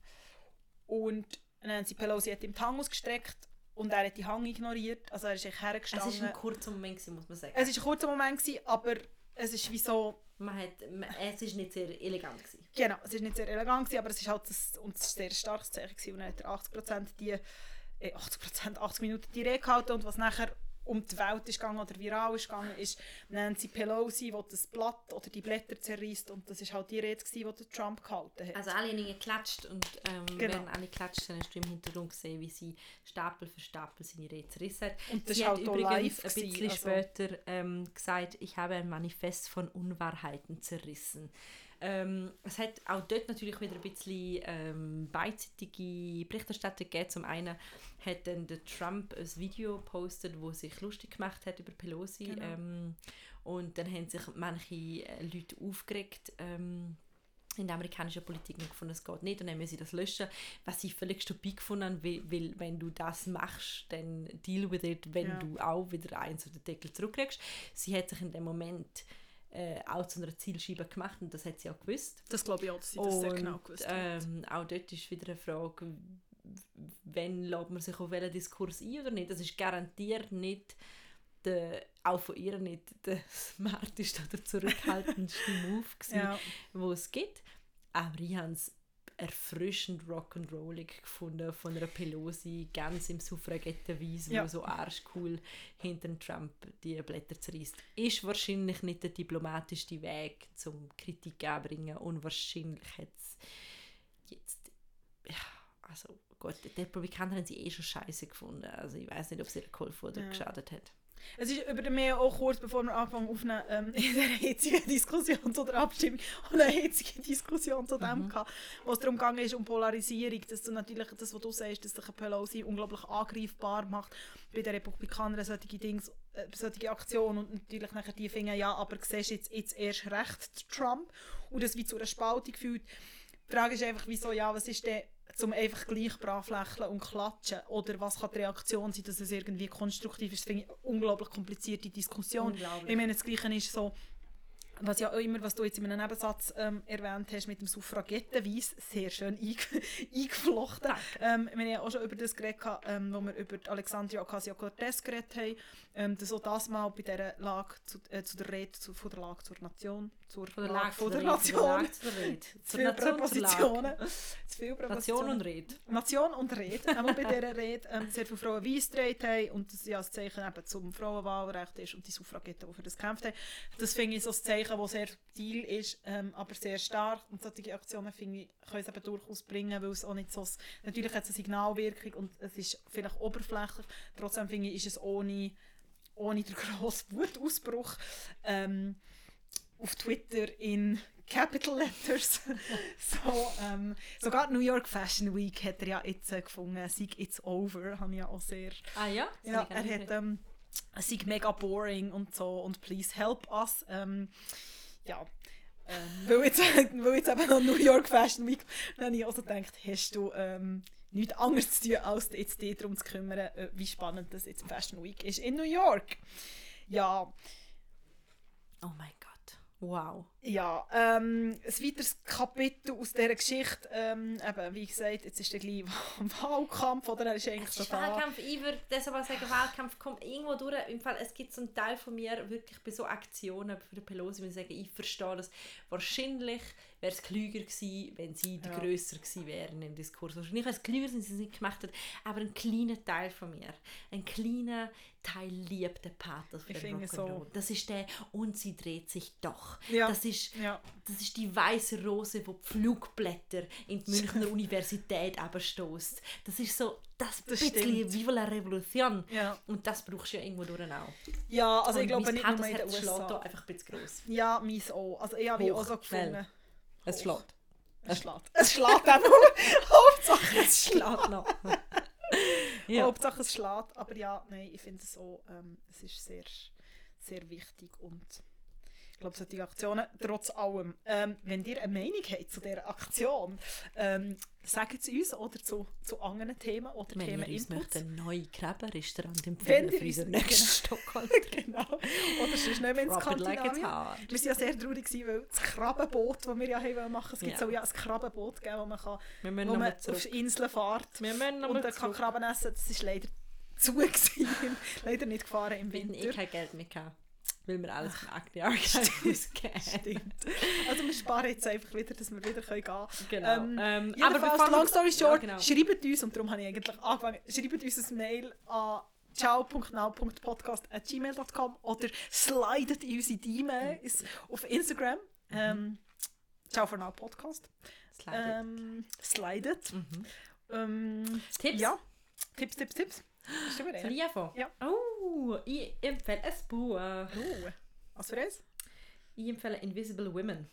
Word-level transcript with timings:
Und 0.86 1.26
Nancy 1.62 1.94
Pelosi 1.94 2.30
hat 2.30 2.42
ihm 2.44 2.54
die 2.54 2.60
Hang 2.60 2.78
ausgestreckt 2.78 3.48
und 3.74 3.92
er 3.92 4.06
hat 4.06 4.16
die 4.16 4.24
Hang 4.24 4.44
ignoriert, 4.46 5.12
also 5.12 5.26
er 5.26 5.34
ist 5.34 5.44
hergestanden. 5.44 6.08
Es 6.08 6.20
war 6.20 6.28
ein 6.28 6.34
kurzer 6.34 6.70
Moment, 6.70 6.96
gewesen, 6.96 7.14
muss 7.14 7.28
man 7.28 7.36
sagen. 7.36 7.52
Es 7.56 7.68
war 7.68 7.82
ein 7.82 7.84
kurzer 7.84 8.06
Moment, 8.06 8.38
gewesen, 8.38 8.60
aber 8.64 8.94
es 9.34 9.52
ist 9.52 9.70
wie 9.70 9.78
so... 9.78 10.22
Man 10.38 10.54
hat, 10.54 10.90
man, 10.90 11.08
es 11.18 11.40
war 11.40 11.56
nicht 11.56 11.72
sehr 11.72 12.02
elegant. 12.02 12.38
Gewesen. 12.38 12.66
Genau, 12.74 12.96
es 13.04 13.14
war 13.14 13.20
nicht 13.20 13.36
sehr 13.36 13.48
elegant, 13.48 13.86
gewesen, 13.86 13.98
aber 13.98 14.10
es 14.10 14.20
ist 14.20 14.28
halt 14.28 14.42
das, 14.48 14.76
und 14.78 14.94
es 14.94 15.06
ist 15.06 15.18
ein 15.18 15.22
sehr 15.22 15.30
starkes 15.30 15.70
Zeichen 15.70 15.96
gewesen, 15.96 16.14
und 16.14 16.20
er 16.20 16.28
hat 16.28 16.44
80% 16.44 17.16
die 17.18 17.38
80%, 18.00 18.78
80 18.78 19.00
Minuten 19.02 19.30
die 19.32 19.42
Rede 19.42 19.58
gehalten 19.60 19.92
und 19.92 20.04
was 20.04 20.16
nachher 20.18 20.54
um 20.84 21.04
die 21.04 21.18
Welt 21.18 21.48
ist 21.48 21.58
gegangen 21.58 21.80
oder 21.80 21.98
viral 21.98 22.36
ist 22.36 22.44
gegangen, 22.48 22.70
ist 22.78 23.00
Nancy 23.28 23.66
Pelosi, 23.66 24.26
die 24.30 24.50
das 24.50 24.68
Blatt 24.68 25.12
oder 25.12 25.28
die 25.30 25.40
Blätter 25.42 25.80
zerreißt 25.80 26.30
und 26.30 26.48
das 26.48 26.60
ist 26.60 26.72
halt 26.72 26.88
die 26.92 27.00
Rede, 27.00 27.24
die 27.34 27.42
der 27.42 27.68
Trump 27.70 28.04
gehalten 28.04 28.46
hat. 28.46 28.54
Also 28.54 28.70
alle 28.70 28.92
haben 28.92 29.04
geklatscht 29.04 29.64
und 29.66 29.84
ähm, 30.08 30.26
Genau. 30.38 30.52
während 30.54 30.76
alle 30.76 30.86
klatscht, 30.86 31.28
dann 31.28 31.40
hast 31.40 31.52
du 31.52 31.58
im 31.58 31.68
Hintergrund 31.68 32.10
gesehen, 32.10 32.40
wie 32.40 32.50
sie 32.50 32.76
Stapel 33.04 33.48
für 33.48 33.58
Stapel 33.58 34.06
seine 34.06 34.30
Rede 34.30 34.48
zerrissen 34.48 34.84
hat. 34.84 34.96
Und 35.12 35.28
das 35.28 35.36
sie 35.36 35.44
hat 35.44 35.56
halt 35.56 35.68
auch 35.68 35.74
übrigens 35.74 36.20
ein 36.20 36.32
bisschen 36.34 36.52
gewesen, 36.54 36.70
also- 36.70 36.88
später 36.88 37.38
ähm, 37.48 37.92
gesagt, 37.92 38.36
ich 38.38 38.56
habe 38.56 38.74
ein 38.74 38.88
Manifest 38.88 39.48
von 39.48 39.66
Unwahrheiten 39.68 40.62
zerrissen. 40.62 41.32
Ähm, 41.80 42.32
es 42.42 42.58
hat 42.58 42.80
auch 42.86 43.02
dort 43.06 43.28
natürlich 43.28 43.60
wieder 43.60 43.74
ein 43.74 43.80
bisschen 43.80 44.40
ähm, 44.44 45.08
beidseitige 45.12 46.24
Berichterstattung 46.26 46.88
gegeben. 46.88 47.10
Zum 47.10 47.24
einen 47.24 47.56
hat 48.04 48.26
dann 48.26 48.46
der 48.46 48.64
Trump 48.64 49.14
ein 49.14 49.36
Video 49.36 49.76
gepostet, 49.78 50.40
wo 50.40 50.52
sich 50.52 50.80
lustig 50.80 51.10
gemacht 51.12 51.44
hat 51.46 51.58
über 51.60 51.72
Pelosi. 51.72 52.24
Genau. 52.26 52.42
Ähm, 52.44 52.94
und 53.44 53.78
dann 53.78 53.92
haben 53.92 54.08
sich 54.08 54.22
manche 54.34 54.74
äh, 54.74 55.22
Leute 55.22 55.56
aufgeregt. 55.60 56.32
Ähm, 56.38 56.96
in 57.58 57.66
der 57.66 57.76
amerikanischen 57.76 58.22
Politik 58.22 58.58
und 58.58 58.68
gefunden, 58.68 58.92
es 58.92 59.02
geht 59.02 59.22
nicht 59.22 59.40
und 59.40 59.46
dann 59.46 59.56
müssen 59.56 59.70
sie 59.70 59.76
das 59.78 59.92
löschen, 59.92 60.26
was 60.66 60.84
ich 60.84 60.94
völlig 60.94 61.22
stupid 61.22 61.56
gefunden 61.56 61.84
habe, 61.84 62.04
weil, 62.04 62.22
weil 62.30 62.54
wenn 62.58 62.78
du 62.78 62.90
das 62.90 63.26
machst, 63.26 63.86
dann 63.88 64.28
deal 64.46 64.70
with 64.70 64.82
it, 64.84 65.14
wenn 65.14 65.28
Ja. 65.28 65.38
du 65.38 65.58
auch 65.58 65.90
wieder 65.90 66.18
eins 66.20 66.46
auf 66.46 66.52
den 66.52 66.64
Deckel 66.64 66.92
zurückkriegst. 66.92 67.40
Sie 67.72 67.96
hat 67.96 68.10
sich 68.10 68.20
in 68.20 68.30
dem 68.30 68.44
Moment 68.44 69.04
äh, 69.56 69.80
auch 69.88 70.06
zu 70.06 70.22
einer 70.22 70.36
Zielscheibe 70.36 70.84
gemacht 70.84 71.18
und 71.22 71.32
das 71.32 71.44
hat 71.46 71.58
sie 71.60 71.70
auch 71.70 71.80
gewusst. 71.80 72.22
Das 72.28 72.44
glaube 72.44 72.64
ich 72.66 72.70
auch, 72.70 72.76
dass 72.78 72.90
sie 72.92 72.98
das 72.98 73.20
sehr 73.20 73.32
genau 73.34 73.58
gewusst 73.58 73.86
hat. 73.88 73.94
ähm, 74.24 74.44
auch 74.46 74.66
dort 74.66 74.92
ist 74.92 75.10
wieder 75.10 75.28
eine 75.32 75.36
Frage, 75.36 75.94
wenn 77.04 77.44
lässt 77.44 77.70
man 77.70 77.80
sich 77.80 77.98
auf 77.98 78.10
welchen 78.10 78.30
Diskurs 78.32 78.80
ein 78.80 79.00
oder 79.00 79.10
nicht. 79.10 79.30
Das 79.30 79.40
ist 79.40 79.56
garantiert 79.56 80.30
nicht 80.32 80.76
der, 81.44 81.82
auch 82.02 82.20
von 82.20 82.36
ihr 82.36 82.58
nicht 82.58 82.82
der 83.06 83.18
smarteste 83.30 84.22
oder 84.28 84.44
zurückhaltendste 84.44 85.50
Move 85.68 85.84
gewesen, 85.98 86.16
Ja. 86.18 86.38
wo 86.72 86.92
es 86.92 87.10
gibt. 87.10 87.42
Aber 87.92 88.20
ich 88.20 88.36
habe 88.36 88.52
es 88.52 88.75
erfrischend 89.18 90.02
rock'n'rollig 90.08 91.00
gefunden 91.00 91.52
von 91.52 91.76
einer 91.76 91.86
Pelosi, 91.86 92.68
ganz 92.72 93.08
im 93.08 93.18
Suffragettenweise, 93.20 94.34
Ja. 94.34 94.44
wo 94.44 94.48
so 94.48 94.64
arschcool 94.64 95.40
hinter 95.78 96.18
Trump 96.18 96.52
die 96.84 97.00
Blätter 97.02 97.40
zerreißt. 97.40 97.76
Ist 97.96 98.24
wahrscheinlich 98.24 98.82
nicht 98.82 99.02
der 99.02 99.10
diplomatischste 99.10 100.00
Weg 100.02 100.48
zum 100.54 100.88
Kritik 100.98 101.42
anbringen 101.44 101.96
und 101.96 102.22
wahrscheinlich 102.22 102.98
hat 102.98 103.08
es 103.16 103.36
jetzt 104.28 104.70
ja, 105.28 105.34
also 105.82 106.18
gut, 106.38 106.54
die 106.62 106.68
Republikaner 106.80 107.36
haben 107.36 107.46
sie 107.46 107.56
eh 107.58 107.70
schon 107.70 107.84
scheiße 107.84 108.26
gefunden. 108.26 108.64
Also 108.66 108.98
ich 108.98 109.10
weiß 109.10 109.30
nicht, 109.30 109.40
ob 109.40 109.46
es 109.48 109.56
ihr 109.56 109.66
geholfen 109.66 110.06
oder 110.10 110.20
Ja. 110.22 110.28
geschadet 110.28 110.70
hat. 110.72 110.92
Es 111.36 111.50
ist 111.50 111.66
über 111.68 111.82
den 111.82 111.94
Meer 111.94 112.18
auch 112.20 112.38
kurz 112.38 112.58
bevor 112.58 112.82
wir 112.82 112.94
anfangen 112.94 113.28
aufnehmen, 113.28 113.62
ähm, 113.68 113.86
in 113.94 114.14
der 114.14 114.24
hitzigen 114.24 114.84
Diskussion 114.86 115.54
zu 115.54 115.64
der 115.64 115.74
Abstimmung 115.74 116.18
und 116.50 116.60
eine 116.60 116.72
hitzige 116.72 117.20
Diskussion 117.20 117.86
zu 117.86 117.98
dem 117.98 118.28
gehabt, 118.28 118.50
wo 118.84 118.92
es 118.92 118.98
darum 118.98 119.16
gegangen 119.16 119.38
ist, 119.38 119.54
um 119.54 119.64
Polarisierung, 119.64 120.40
dass 120.48 120.62
du 120.62 120.72
natürlich, 120.72 121.08
das 121.08 121.34
was 121.34 121.40
du 121.40 121.52
sagst, 121.52 121.84
dass 121.84 121.92
sich 121.92 122.04
eine 122.04 122.12
Pelosi 122.12 122.62
unglaublich 122.62 123.04
angreifbar 123.04 123.86
macht 123.86 124.14
bei 124.52 124.62
den 124.62 124.74
Republikanern, 124.74 125.44
solche 125.44 125.78
Dings, 125.78 126.08
äh, 126.32 126.46
solche 126.54 126.90
Aktionen 126.90 127.38
und 127.38 127.52
natürlich 127.52 127.92
nachher 127.92 128.12
die 128.12 128.28
finden, 128.28 128.54
ja, 128.54 128.74
aber 128.74 128.96
siehst 129.00 129.30
du 129.30 129.34
jetzt, 129.34 129.52
jetzt 129.52 129.78
erst 129.78 130.10
recht 130.10 130.68
Trump 130.70 131.12
und 131.50 131.62
das 131.62 131.76
wie 131.76 131.84
zu 131.84 131.96
einer 131.96 132.06
Spaltung 132.06 132.54
führt. 132.54 132.82
Die 133.48 133.52
Frage 133.52 133.74
ist 133.74 133.82
einfach, 133.82 134.06
wieso, 134.06 134.32
ja, 134.32 134.52
was 134.54 134.66
ist 134.68 134.86
denn 134.86 135.02
zum 135.36 135.52
einfach 135.52 135.86
gleich 135.86 136.18
brav 136.18 136.48
lächeln 136.50 136.88
und 136.90 137.00
klatschen? 137.00 137.60
Oder 137.68 138.00
was 138.00 138.18
kann 138.18 138.30
die 138.32 138.38
Reaktion 138.38 138.92
sein, 138.92 139.04
dass 139.04 139.20
es 139.20 139.30
irgendwie 139.30 139.68
konstruktiv 139.68 140.32
ist? 140.32 140.40
Das 140.40 140.46
finde 140.46 140.62
ich 140.62 140.68
eine 140.68 140.78
unglaublich 140.82 141.28
komplizierte 141.28 141.90
Diskussion. 141.90 142.52
Unglaublich. 142.52 142.90
Ich 142.90 142.96
meine, 142.96 143.12
das 143.12 143.22
Gleiche 143.22 143.54
ist 143.54 143.72
so, 143.72 143.92
was 144.80 145.00
ja 145.00 145.12
auch 145.12 145.18
immer, 145.18 145.40
was 145.42 145.54
du 145.54 145.64
jetzt 145.64 145.78
in 145.78 145.86
einem 145.86 146.00
Nebensatz 146.00 146.52
ähm, 146.56 146.82
erwähnt 146.86 147.32
hast, 147.32 147.46
mit 147.46 147.60
dem 147.60 147.66
Suffragettenweis, 147.66 148.74
sehr 148.90 149.10
schön 149.10 149.38
einge 149.38 149.56
eingeflochten. 150.14 150.92
Ähm, 151.20 151.50
wir 151.52 151.60
haben 151.64 151.70
ja 151.70 151.80
auch 151.80 151.90
schon 151.90 152.02
über 152.02 152.16
das 152.16 152.34
geredet, 152.34 152.60
ähm, 152.86 153.12
wo 153.12 153.20
wir 153.20 153.34
über 153.34 153.58
Alexandria 153.68 154.22
Ocasio-Cortez 154.22 155.02
geredet 155.02 155.36
haben, 155.36 155.56
ähm, 155.94 156.18
dass 156.18 156.32
auch 156.32 156.40
das 156.40 156.68
mal 156.68 156.88
bei 156.90 157.02
dieser 157.02 157.34
Lage, 157.38 157.74
zu, 157.86 157.98
äh, 158.10 158.22
zu 158.22 158.36
der 158.36 158.52
Rede 158.52 158.72
zu, 158.72 158.92
von 158.92 159.10
der 159.10 159.20
Lage 159.20 159.42
zur 159.44 159.56
Nation, 159.60 160.10
zur 160.28 160.46
Von 160.48 160.64
der 160.64 160.72
Lage 160.72 160.92
von 160.92 161.12
zur 161.12 161.20
der 161.20 161.30
Nation, 161.30 161.62
Lage 161.62 161.92
zur 161.92 162.12
Rede. 162.16 162.46
zu 162.64 162.76
Nation, 162.76 162.96
zur 162.96 163.12
Präpositionen, 163.12 163.96
zu 163.96 164.64
Nation 164.64 164.76
Präpositionen. 164.76 165.32
und 165.32 165.40
Rede. 165.42 165.74
Nation 165.86 166.34
und 166.34 166.56
Rede, 166.56 166.88
einmal 166.98 167.14
bei 167.14 167.24
dieser 167.24 167.56
Rede 167.56 167.88
ähm, 167.90 168.10
sehr 168.10 168.26
viele 168.26 168.36
Frauen 168.36 168.64
weiss 168.64 168.90
getragen 168.90 169.22
haben 169.22 169.50
und 169.52 169.72
das 169.72 169.86
ja 169.86 169.98
das 169.98 170.10
Zeichen 170.10 170.44
eben 170.46 170.66
zum 170.66 170.92
Frauenwahlrecht 170.92 171.78
ist 171.78 171.94
und 171.94 172.06
die 172.06 172.10
Suffragetten, 172.10 172.68
die 172.68 172.74
für 172.74 172.82
das 172.82 172.96
gekämpft 172.96 173.24
haben. 173.24 173.34
Das 173.78 173.94
finde 173.94 174.16
ich 174.16 174.22
so 174.22 174.30
ein 174.30 174.34
Zeichen, 174.34 174.65
das 174.68 174.90
sehr 174.90 175.06
subtil 175.06 175.64
ist, 175.64 176.00
ähm, 176.04 176.34
aber 176.34 176.54
sehr 176.54 176.78
stark 176.78 177.22
und 177.30 177.42
solche 177.42 177.74
Aktionen 177.74 178.12
finde 178.12 178.40
ich, 178.40 178.48
können 178.68 178.82
es 178.82 178.88
eben 178.88 179.02
durchaus 179.02 179.42
bringen, 179.42 179.82
weil 179.82 179.90
es 179.90 180.04
auch 180.04 180.14
nicht 180.14 180.32
so, 180.32 180.46
natürlich 180.84 181.12
hat 181.14 181.24
es 181.24 181.30
eine 181.30 181.36
Signalwirkung 181.36 182.14
und 182.14 182.40
es 182.40 182.56
ist 182.56 182.82
vielleicht 182.90 183.20
oberflächlich, 183.20 183.86
trotzdem 184.16 184.48
finde 184.48 184.68
ich, 184.68 184.76
ist 184.76 184.86
es 184.86 185.00
ohne, 185.00 185.52
ohne 186.14 186.42
den 186.42 186.54
grossen 186.54 187.16
Wutausbruch 187.16 187.96
ähm, 188.44 188.96
auf 189.78 189.94
Twitter 189.94 190.58
in 190.58 191.00
Capital 191.28 191.78
Letters. 191.78 192.40
so, 192.98 193.52
ähm, 193.62 193.96
sogar 194.20 194.50
New 194.50 194.60
York 194.60 194.88
Fashion 194.88 195.34
Week 195.34 195.64
hat 195.64 195.82
er 195.82 195.88
ja 195.88 196.02
jetzt 196.04 196.32
äh, 196.32 196.40
gefunden, 196.40 196.88
sei 196.88 197.08
it's 197.16 197.42
over, 197.42 197.98
habe 197.98 198.12
ich 198.12 198.18
ja 198.18 198.28
auch 198.28 198.40
sehr... 198.40 198.72
Ah 198.94 199.08
ja? 199.08 199.28
Er 199.42 199.60
hat 199.60 200.10
ähm, 200.10 200.38
es 200.94 201.08
sei 201.08 201.18
mega 201.26 201.52
boring 201.52 202.12
und 202.12 202.34
so 202.34 202.60
und 202.60 202.80
please 202.80 203.14
help 203.14 203.50
us. 203.50 203.84
Ähm, 203.88 204.28
ja, 205.04 205.24
ähm, 205.86 206.28
weil, 206.28 206.44
jetzt, 206.44 206.58
weil 207.04 207.14
jetzt 207.16 207.28
eben 207.28 207.48
noch 207.48 207.60
New 207.60 207.76
York 207.76 208.08
Fashion 208.08 208.46
Week, 208.46 208.64
dann 208.96 209.06
habe 209.06 209.16
ich 209.16 209.26
also 209.26 209.42
gedacht, 209.42 209.74
hast 209.86 210.16
du 210.16 210.32
ähm, 210.34 210.82
nichts 211.10 211.34
anderes 211.34 211.70
zu 211.70 211.88
tun, 211.88 211.96
als 211.98 212.30
jetzt 212.32 212.60
dich 212.60 212.76
darum 212.76 212.96
zu 212.96 213.04
kümmern, 213.04 213.38
äh, 213.38 213.68
wie 213.72 213.86
spannend 213.86 214.32
das 214.34 214.46
jetzt 214.46 214.66
Fashion 214.66 215.02
Week 215.02 215.24
ist 215.24 215.38
in 215.38 215.54
New 215.56 215.62
York. 215.62 216.16
Ja, 216.88 217.32
Oh 218.82 218.92
mein 218.98 219.10
Gott. 219.20 219.25
Wow. 219.80 220.24
Ja, 220.40 220.86
ähm, 220.90 221.60
ein 221.62 221.84
weiteres 221.84 222.16
Kapitel 222.24 222.92
aus 222.92 223.12
dieser 223.12 223.34
Geschichte, 223.34 223.88
ähm, 223.92 224.38
eben, 224.46 224.74
wie 224.74 224.86
gesagt, 224.86 225.24
jetzt 225.24 225.38
ist 225.38 225.52
der 225.52 225.60
gleich 225.60 225.84
Wahlkampf, 226.40 227.08
oder? 227.10 227.26
Er 227.26 227.34
ist 227.34 227.46
eigentlich 227.48 227.74
schon 227.74 227.86
da. 227.90 228.00
Wahlkampf, 228.00 228.38
ich 228.38 228.62
würde 228.62 228.78
deshalb 228.90 229.26
sagen, 229.26 229.50
Wahlkampf 229.50 229.98
kommt 229.98 230.24
irgendwo 230.24 230.54
durch. 230.54 230.74
Im 230.88 230.98
Fall, 231.00 231.16
es 231.20 231.34
gibt 231.34 231.52
so 231.52 231.60
einen 231.60 231.74
Teil 231.74 231.96
von 231.98 232.14
mir 232.14 232.48
wirklich 232.48 232.82
bei 232.82 232.90
so 232.90 233.04
Aktionen 233.04 233.76
für 233.78 233.96
die 233.96 234.00
Pelosi, 234.00 234.40
wenn 234.40 234.48
ich 234.48 234.54
sage, 234.54 234.72
ich 234.72 234.90
verstehe 234.90 235.36
das. 235.36 235.50
Wahrscheinlich 235.90 236.62
wäre 237.00 237.12
es 237.12 237.20
klüger 237.22 237.58
gewesen, 237.60 238.12
wenn 238.16 238.34
sie 238.34 238.60
Ja. 238.64 238.78
grösser 238.78 239.16
gewesen 239.18 239.46
wären 239.46 239.82
im 239.82 239.94
Diskurs. 239.94 240.36
Wahrscheinlich 240.36 240.64
wäre 240.64 240.74
es 240.74 240.82
klüger, 240.82 241.12
wenn 241.12 241.20
sie 241.20 241.34
es 241.34 241.38
nicht 241.38 241.58
gemacht 241.58 241.82
hat, 241.82 241.90
aber 242.24 242.40
ein 242.40 242.54
kleiner 242.54 243.04
Teil 243.04 243.30
von 243.30 243.50
mir, 243.50 243.74
ein 244.10 244.24
kleiner 244.24 244.90
Teil 245.26 245.48
liebt 245.50 246.04
den 246.04 246.14
Pathos 246.16 246.62
für 246.64 246.72
Ich 246.72 246.80
den 246.80 246.96
Rock'n'Roll. 247.04 247.14
so. 247.16 247.46
Das 247.52 247.68
ist 247.70 247.88
der 247.88 248.06
«Und 248.32 248.56
sie 248.56 248.76
dreht 248.76 249.10
sich 249.10 249.32
doch». 249.40 249.78
Ja. 249.90 250.08
Das 250.08 250.24
ist 250.24 250.54
Ja. 250.54 250.80
das 251.06 251.20
ist 251.20 251.36
die 251.36 251.54
weiße 251.54 252.04
Rose, 252.04 252.46
wo 252.46 252.52
die 252.52 252.66
Flugblätter 252.68 253.62
in 253.88 254.04
die 254.04 254.10
Münchner 254.10 254.48
Universität 254.52 255.38
abstößt. 255.38 256.22
Das 256.44 256.58
ist 256.60 256.76
so 256.78 256.98
das, 257.18 257.44
Das 257.44 257.58
bisschen. 257.60 258.12
Viva 258.12 258.30
la 258.30 258.44
Revolution. 258.44 259.24
Ja. 259.30 259.58
Und 259.66 259.86
das 259.86 260.02
brauchst 260.04 260.32
du 260.32 260.36
ja 260.36 260.42
irgendwo 260.44 260.64
durch 260.64 260.80
auch. 260.92 261.08
ja, 261.48 261.80
also 261.82 261.98
ich 261.98 262.02
Und 262.04 262.08
glaube 262.08 262.24
mein 262.24 262.34
nicht 262.34 262.46
nur 262.46 262.66
in 262.68 262.76
den 262.76 262.90
schlägt 262.90 263.06
da 263.06 263.10
USA. 263.18 263.38
einfach 263.38 263.60
ein 263.60 263.66
bisschen 263.74 263.98
gross. 263.98 264.22
Ja, 264.26 264.60
meins 264.62 264.90
auch. 264.90 265.18
Also 265.20 265.36
ich 265.38 265.48
habe 265.50 265.64
Hoch, 265.64 265.78
auch 265.80 265.86
so 265.86 265.98
schnell. 266.02 266.30
gefunden. 266.30 266.46
Es 267.04 267.22
schlägt. 267.22 267.54
Es 268.08 268.18
schlägt. 268.20 268.50
Es 268.52 268.72
schlägt 268.72 269.06
eben. 269.08 269.24
Hauptsache 269.90 270.58
es. 270.60 270.84
Schlägt 270.84 271.30
noch. 271.30 271.46
ja. 272.88 273.04
Hauptsache 273.04 273.40
es 273.40 273.52
schlägt. 273.52 273.96
Aber 273.96 274.16
ja, 274.16 274.44
nein, 274.50 274.70
ich 274.72 274.80
finde 274.80 275.02
es 275.02 275.16
auch, 275.16 275.42
ähm, 275.48 275.78
es 275.90 276.02
ist 276.02 276.24
sehr, 276.24 276.44
sehr 277.18 277.48
wichtig 277.50 277.98
und 278.00 278.42
ich 279.16 279.20
glaube, 279.20 279.36
solche 279.38 279.62
Aktionen, 279.62 280.04
trotz 280.20 280.50
allem, 280.50 280.92
ähm, 281.06 281.36
wenn 281.42 281.64
ihr 281.64 281.82
eine 281.82 281.90
Meinung 281.90 282.20
habt 282.30 282.50
zu 282.52 282.60
dieser 282.60 282.86
Aktion, 282.86 283.58
ähm, 283.96 284.36
sagt 284.62 284.94
es 285.00 285.08
uns 285.08 285.32
oder 285.32 285.58
zu, 285.58 285.86
zu 286.02 286.20
anderen 286.20 286.58
Themen 286.58 286.88
oder 286.92 287.14
Wenn 287.16 287.26
Themen 287.26 287.44
ihr 287.48 287.54
uns 287.54 287.68
möchtet, 287.70 287.96
einen 288.02 288.14
neuen 288.16 288.46
Gräberrestaurant 288.52 289.46
empfehlen 289.46 289.88
für 289.88 289.94
uns- 289.96 290.04
unseren 290.18 290.30
nächsten 290.32 290.66
genau. 290.90 291.00
Stockholm. 291.00 291.30
genau. 291.50 291.86
Oder 292.42 292.56
sonst 292.56 292.66
nicht 292.66 292.80
mehr 292.82 292.98
ins 292.98 293.12
like 293.14 293.22
Skandinavien. 293.22 293.86
hard. 293.86 294.18
Wir 294.20 294.38
waren 294.38 294.44
ja 294.48 294.54
sehr 294.54 294.78
traurig, 294.78 295.26
weil 295.26 295.42
das 295.48 295.62
Krabbenboot, 295.62 296.46
das 296.46 296.58
wir 296.58 296.68
ja 296.68 296.78
haben 296.80 297.12
machen 297.12 297.30
es 297.32 297.40
gibt 297.40 297.52
Ja. 297.52 297.58
so 297.58 297.70
ja 297.70 297.82
ein 297.82 297.88
Krabbenboot, 297.88 298.60
gell, 298.60 298.78
wo 298.78 298.84
man, 298.84 298.98
kann, 298.98 299.18
wo 299.42 299.50
man 299.50 299.92
auf. 299.94 300.26
Inseln 300.26 300.68
fährt 300.68 301.20
und 301.22 301.82
dann 301.82 301.94
kann. 301.94 302.12
Krabben 302.12 302.42
essen. 302.42 302.74
Das 302.74 302.88
war 302.98 303.04
leider 303.06 303.28
zu. 303.78 303.94
Gewesen. 303.94 304.46
leider 305.06 305.24
nicht 305.24 305.44
gefahren 305.44 305.78
im 305.80 305.90
Winter. 305.92 306.32
kein 306.34 306.50
Geld 306.50 306.74
mehr 306.74 306.84
gehabt, 306.84 307.16
weil 307.66 307.82
wir 307.82 307.92
alles 307.94 308.14
vom 308.14 308.28
Acne 308.30 308.64
Archive 308.64 309.34
Stimmt. 309.34 310.34
Also 310.88 311.02
wir 311.04 311.12
sparen 311.12 311.46
jetzt 311.46 311.66
einfach 311.66 311.92
wieder, 311.94 312.14
dass 312.14 312.30
wir 312.30 312.38
wieder 312.44 312.60
gehen 312.62 312.84
können. 312.84 313.06
Genau. 313.28 313.56
Ähm, 313.56 313.78
Ähm, 313.80 314.14
Jedenfalls, 314.16 314.52
bevor 314.56 314.70
long 314.70 314.86
story 314.88 315.10
short, 315.12 315.42
Ja, 315.42 315.56
genau. 315.56 315.60
schreibt 315.60 316.04
uns, 316.04 316.22
und 316.22 316.34
darum 316.36 316.50
habe 316.50 316.62
ich 316.62 316.68
eigentlich 316.68 317.02
angefangen, 317.02 317.38
schreibt 317.48 317.82
uns 317.82 318.10
ein 318.10 318.16
Mail 318.16 318.54
an 318.66 319.00
ciao.now.podcast.gmail.com 319.34 321.76
oder 321.82 322.08
slidet 322.30 323.02
in 323.04 323.16
unsere 323.16 323.38
DMs 323.38 324.24
auf 324.48 324.64
Instagram. 324.70 325.18
Mhm. 325.50 325.56
Ähm, 325.56 325.98
ciao 326.70 326.86
for 326.86 326.96
now 326.98 327.10
Podcast. 327.10 327.68
Slidet. 328.14 328.40
Ähm, 328.40 329.04
slidet. 329.22 329.92
Mhm. 329.92 330.24
Ähm, 330.70 331.42
Tipps? 331.58 331.80
Ja. 331.80 331.98
Tipps, 332.56 332.76
Tipps, 332.76 332.94
Tipps. 332.94 333.22
Soll 333.76 333.86
über 333.88 333.98
ich 334.10 334.22
anfangen? 334.22 334.50
Ja. 334.56 334.70
Oh, 334.80 335.56
ich 335.64 335.94
empfehle 336.00 336.42
ein 336.42 336.52
Buch. 336.68 336.96
Oh. 336.96 337.72
Was 338.14 338.30
für 338.30 338.38
eins? 338.40 338.62
Ich 339.36 339.48
empfehle 339.48 339.76
Invisible 339.78 340.32
Women. 340.32 340.68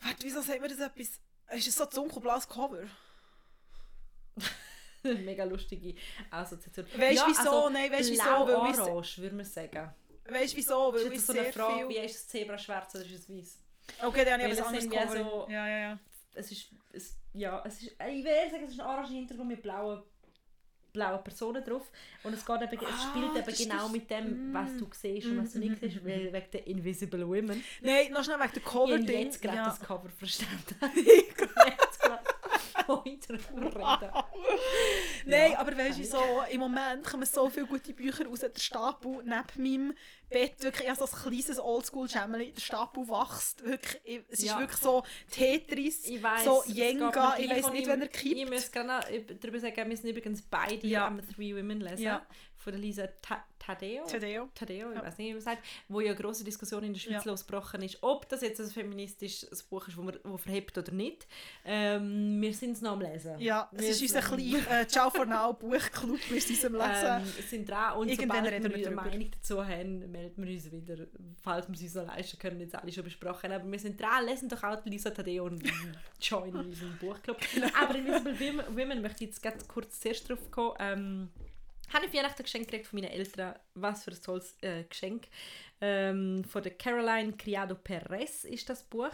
Warte, 0.00 0.24
wieso 0.24 0.40
sagt 0.40 0.60
man 0.60 0.68
das 0.70 0.80
etwas? 0.80 1.20
Ist 1.52 1.68
es 1.68 1.74
so 1.76 1.84
ein 1.84 1.90
dunkelblaues 1.90 2.48
Cover? 2.48 2.84
Mega 5.02 5.44
lustige 5.44 5.94
Assoziation. 6.30 6.86
Weißt 6.98 7.22
du 7.22 7.26
wieso? 7.28 7.68
Nein, 7.68 7.92
weißt 7.92 8.08
du 8.08 8.12
wieso? 8.12 8.22
Blau-orange, 8.24 9.18
würde 9.18 9.36
man 9.36 9.44
sagen. 9.44 9.92
Weißt 10.26 10.54
du 10.54 10.56
wieso? 10.56 10.92
Weil 10.94 11.12
Ist 11.12 11.28
das 11.28 11.36
so 11.36 11.40
eine 11.42 11.52
Frage, 11.52 11.88
wie 11.88 11.94
viel... 11.94 12.04
ist 12.04 12.14
es 12.16 12.28
Zebra 12.28 12.56
schwarz 12.56 12.94
oder 12.94 13.04
ist 13.04 13.12
es 13.12 13.28
weiß? 13.28 13.58
Okay, 14.02 14.24
dann 14.24 14.40
habe 14.40 14.44
ich 14.44 14.48
ein 14.48 14.52
es 14.52 14.62
anderes 14.62 14.84
ja 14.86 15.04
Cover. 15.04 15.18
so- 15.18 15.46
Ja, 15.50 15.68
ja, 15.68 15.78
ja. 15.78 15.98
Es 16.36 16.50
ist, 16.50 16.68
es, 16.92 17.16
ja, 17.34 17.62
es 17.66 17.74
ist, 17.82 17.92
ich 17.92 18.24
würde 18.24 18.50
sagen, 18.50 18.64
es 18.64 18.72
ist 18.72 18.80
ein 18.80 18.86
orange 18.86 19.10
Hintergrund 19.12 19.48
mit 19.48 19.62
blauen, 19.62 20.02
blauen 20.94 21.22
Personen 21.22 21.62
drauf. 21.62 21.90
Und 22.22 22.32
es, 22.32 22.46
geht 22.46 22.62
eben, 22.62 22.72
es 22.72 22.88
Ah, 22.88 23.10
spielt 23.10 23.36
eben 23.36 23.44
das 23.44 23.58
genau 23.58 23.88
mit 23.90 24.08
dem, 24.10 24.50
Mm. 24.50 24.54
was 24.54 24.76
du 24.78 24.88
siehst 24.92 25.26
und 25.26 25.42
was 25.42 25.52
du 25.52 25.58
nicht 25.58 25.78
siehst, 25.80 26.02
weil 26.04 26.32
wegen 26.32 26.50
der 26.52 26.66
Invisible 26.66 27.26
Women. 27.28 27.62
Nein, 27.82 28.10
noch 28.12 28.24
schnell 28.24 28.38
wegen 28.38 28.52
der 28.52 28.62
Ich 28.62 28.64
Cover 28.64 28.94
habe 28.94 29.12
jetzt 29.12 29.42
gerade 29.42 29.56
ja. 29.58 29.64
das 29.66 29.80
Cover 29.80 30.08
verstanden. 30.08 30.76
von 32.86 33.02
Hintergrund 33.04 33.76
reden. 33.76 34.10
Nein, 35.26 35.52
Ja, 35.52 35.58
aber 35.58 35.76
weißt 35.76 35.98
du 35.98 36.02
ich. 36.02 36.06
wieso? 36.08 36.22
Im 36.50 36.60
Moment 36.60 37.04
kommen 37.04 37.24
so 37.26 37.48
viele 37.48 37.66
gute 37.66 37.92
Bücher 37.92 38.26
raus. 38.26 38.40
Der 38.40 38.52
Stapel 38.58 39.22
neben 39.24 39.44
meinem 39.56 39.94
Bett, 40.28 40.62
wirklich, 40.62 40.84
ich 40.88 40.90
habe 40.90 41.06
so 41.06 41.16
ein 41.16 41.22
kleines 41.32 41.58
Oldschool-Schemmeli, 41.60 42.52
der 42.52 42.60
Stapel 42.60 43.06
wächst. 43.08 43.64
Wirklich, 43.64 44.00
ich- 44.04 44.20
es 44.28 44.38
ist 44.40 44.44
Ja. 44.46 44.58
wirklich 44.58 44.80
so 44.80 45.02
Tetris, 45.30 46.08
Ich 46.08 46.22
weiss, 46.22 46.44
so 46.44 46.62
Jenga, 46.66 47.36
ich 47.38 47.50
weiß 47.50 47.70
nicht, 47.70 47.82
ich- 47.82 47.88
wenn 47.88 48.00
er 48.02 48.06
Ich 48.06 48.12
kippt. 48.12 48.50
muss 48.50 48.70
gerne 48.72 49.00
darüber 49.40 49.60
sagen, 49.60 49.88
wir 49.90 49.96
sind 49.96 50.10
übrigens 50.10 50.42
beide 50.42 50.86
Ja. 50.86 51.06
am 51.06 51.20
Three 51.34 51.54
Women 51.56 51.80
lesen. 51.80 52.02
Ja. 52.02 52.26
Von 52.64 52.72
der 52.72 52.80
Lisa 52.80 53.06
Ta 53.20 53.44
Tadeo. 53.58 54.04
Tadeo. 54.06 54.48
Tadeo, 54.54 54.90
ich 54.90 54.96
Ja. 54.96 55.02
weiß 55.04 55.16
nicht, 55.18 55.28
wie 55.28 55.32
man 55.32 55.40
sagt, 55.40 55.64
wo 55.88 56.00
ja 56.00 56.08
eine 56.12 56.20
grosse 56.20 56.44
Diskussion 56.44 56.84
in 56.84 56.92
der 56.92 57.00
Schweiz 57.00 57.24
Ja. 57.24 57.30
losgebrochen 57.30 57.80
ist, 57.82 57.96
ob 58.02 58.28
das 58.28 58.42
jetzt 58.42 58.60
ein 58.60 58.66
feministisches 58.68 59.62
Buch 59.62 59.88
ist, 59.88 59.96
das 59.96 60.04
man 60.04 60.18
wo 60.24 60.36
verhebt 60.36 60.76
oder 60.76 60.92
nicht. 60.92 61.26
Ähm, 61.64 62.40
wir 62.42 62.52
sind 62.52 62.72
es 62.72 62.82
noch 62.82 62.92
am 62.92 63.00
Lesen. 63.00 63.38
Ja, 63.38 63.70
es 63.72 63.80
Wir 63.80 63.88
ist 63.90 64.02
unser 64.02 64.20
kleiner 64.20 64.70
äh, 64.80 64.86
Ciao 64.86 65.08
for 65.10 65.24
Now 65.24 65.52
Buchclub, 65.54 66.18
wir 66.30 66.40
sind 66.42 66.64
am 66.66 66.74
Lesen. 66.74 67.26
Ähm, 67.38 67.44
sind 67.48 67.68
dran 67.68 67.96
und 67.98 68.08
Irgendwann 68.08 68.44
sobald 68.44 68.62
wir 68.62 68.76
wir 68.76 68.86
eine. 68.86 68.96
Meinung 68.96 69.30
dazu 69.30 69.66
haben, 69.66 70.10
melden 70.10 70.44
wir 70.46 70.54
uns 70.54 70.70
wieder, 70.70 71.06
falls 71.42 71.66
wir 71.68 71.74
es 71.74 71.82
uns 71.82 71.94
noch 71.94 72.06
leisten 72.06 72.38
können, 72.38 72.60
jetzt 72.60 72.74
alle 72.74 72.92
schon 72.92 73.04
besprochen. 73.04 73.50
Aber 73.50 73.70
wir 73.70 73.78
sind 73.78 73.98
dran, 74.00 74.26
lesen 74.26 74.48
doch 74.50 74.62
auch 74.62 74.84
Lisa 74.84 75.08
Tadeo 75.10 75.44
und 75.46 75.62
join 76.20 76.54
unseren 76.54 76.98
Buchclub. 76.98 77.38
Genau. 77.54 77.68
Aber 77.80 77.94
Invisible 77.94 78.38
Women, 78.40 78.76
Women 78.76 79.00
möchte 79.02 79.24
ich 79.24 79.30
jetzt 79.30 79.42
ganz 79.42 79.66
kurz 79.68 80.00
zuerst 80.00 80.28
drauf 80.28 80.50
kommen. 80.50 80.74
Ähm, 80.80 81.28
habe 81.94 82.06
ich 82.06 82.12
Weihnachten 82.12 82.42
geschenkt 82.42 82.70
gekriegt 82.70 82.88
von 82.88 83.00
meinen 83.00 83.10
Eltern. 83.10 83.54
Was 83.74 84.04
für 84.04 84.10
ein 84.10 84.22
tolles 84.22 84.56
äh, 84.62 84.84
Geschenk. 84.84 85.28
Ähm, 85.80 86.44
von 86.44 86.62
der 86.62 86.74
Caroline 86.74 87.32
Criado 87.36 87.74
Perez 87.74 88.44
ist 88.44 88.68
das 88.68 88.82
Buch. 88.82 89.12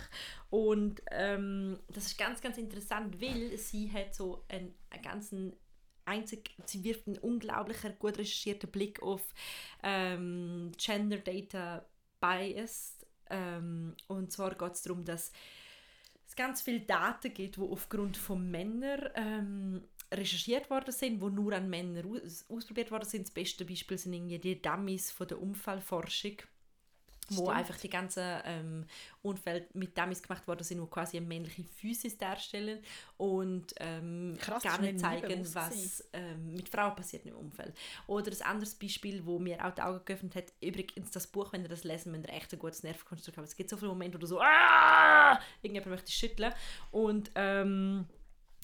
Und 0.49 1.03
ähm, 1.11 1.79
das 1.89 2.07
ist 2.07 2.19
ganz, 2.19 2.41
ganz 2.41 2.59
interessant, 2.59 3.21
weil 3.21 3.57
sie 3.57 3.93
hat 3.93 4.15
so 4.15 4.45
einen, 4.49 4.75
einen 4.91 5.03
ganzen 5.03 5.57
einzig, 6.05 6.51
sie 6.67 6.83
wirft 6.83 7.07
einen 7.07 7.19
unglaublichen, 7.19 7.99
gut 7.99 8.19
recherchierten 8.19 8.71
Blick 8.71 9.01
auf 9.03 9.23
ähm, 9.83 10.73
Gender 10.77 11.19
Data 11.19 11.87
Bias. 12.21 12.99
Ähm, 13.29 13.95
und 14.09 14.33
zwar 14.33 14.55
geht 14.55 14.73
es 14.73 14.83
darum, 14.83 15.05
dass 15.05 15.33
es 16.27 16.37
ganz 16.37 16.63
viele 16.63 16.81
Daten 16.81 17.33
gibt, 17.35 17.57
die 17.57 17.61
aufgrund 17.61 18.17
von 18.17 18.51
Männern 18.51 19.11
ähm, 19.15 19.89
recherchiert 20.13 20.71
worden 20.71 20.93
sind, 20.93 21.21
die 21.21 21.31
nur 21.31 21.53
an 21.53 21.69
Männern 21.71 22.07
aus 22.07 22.45
ausprobiert 22.49 22.91
worden 22.91 23.09
sind. 23.09 23.27
Das 23.27 23.31
beste 23.31 23.65
Beispiel 23.65 23.99
sind 23.99 24.13
irgendwie 24.13 24.39
die 24.39 24.61
Dummies 24.61 25.11
von 25.11 25.29
der 25.29 25.41
Unfallforschung 25.41 26.37
wo 27.31 27.45
Stimmt. 27.45 27.57
einfach 27.57 27.77
die 27.77 27.89
ganzen 27.89 28.25
ähm, 28.45 28.87
Unfälle 29.23 29.67
mit 29.73 29.97
Dummies 29.97 30.23
gemacht 30.23 30.47
worden 30.49 30.65
sind, 30.65 30.81
die 30.83 30.91
quasi 30.91 31.17
eine 31.17 31.27
männliche 31.27 31.63
Physis 31.63 32.19
darstellen 32.19 32.81
und 33.17 33.73
ähm, 33.79 34.37
Krass, 34.41 34.63
gar 34.63 34.81
nicht 34.81 35.01
zeigen, 35.01 35.47
was 35.55 36.05
ähm, 36.13 36.55
mit 36.55 36.69
Frauen 36.69 36.97
passiert 36.97 37.25
im 37.27 37.37
Umfeld. 37.37 37.75
Oder 38.07 38.33
ein 38.33 38.43
anderes 38.43 38.75
Beispiel, 38.75 39.25
wo 39.25 39.39
mir 39.39 39.65
auch 39.65 39.75
die 39.75 39.83
Augen 39.83 40.05
geöffnet 40.05 40.35
hat, 40.35 40.53
übrigens 40.61 41.11
das 41.11 41.27
Buch, 41.27 41.53
wenn 41.53 41.63
ihr 41.63 41.69
das 41.69 41.85
lesen, 41.85 42.13
müsst 42.13 42.27
ihr 42.27 42.35
echt 42.35 42.53
ein 42.53 42.59
gutes 42.59 42.83
Nervenkonstrukt 42.83 43.39
haben. 43.39 43.45
Es 43.45 43.57
gibt 43.57 43.71
so 43.71 43.77
viele 43.77 43.91
Momente, 43.91 44.17
wo 44.17 44.21
du 44.21 44.27
so 44.27 44.41
«Ah!» 44.41 45.39
irgendjemand 45.63 45.93
möchte 45.93 46.11
schütteln 46.11 46.53
und 46.91 47.31
ähm, 47.37 48.07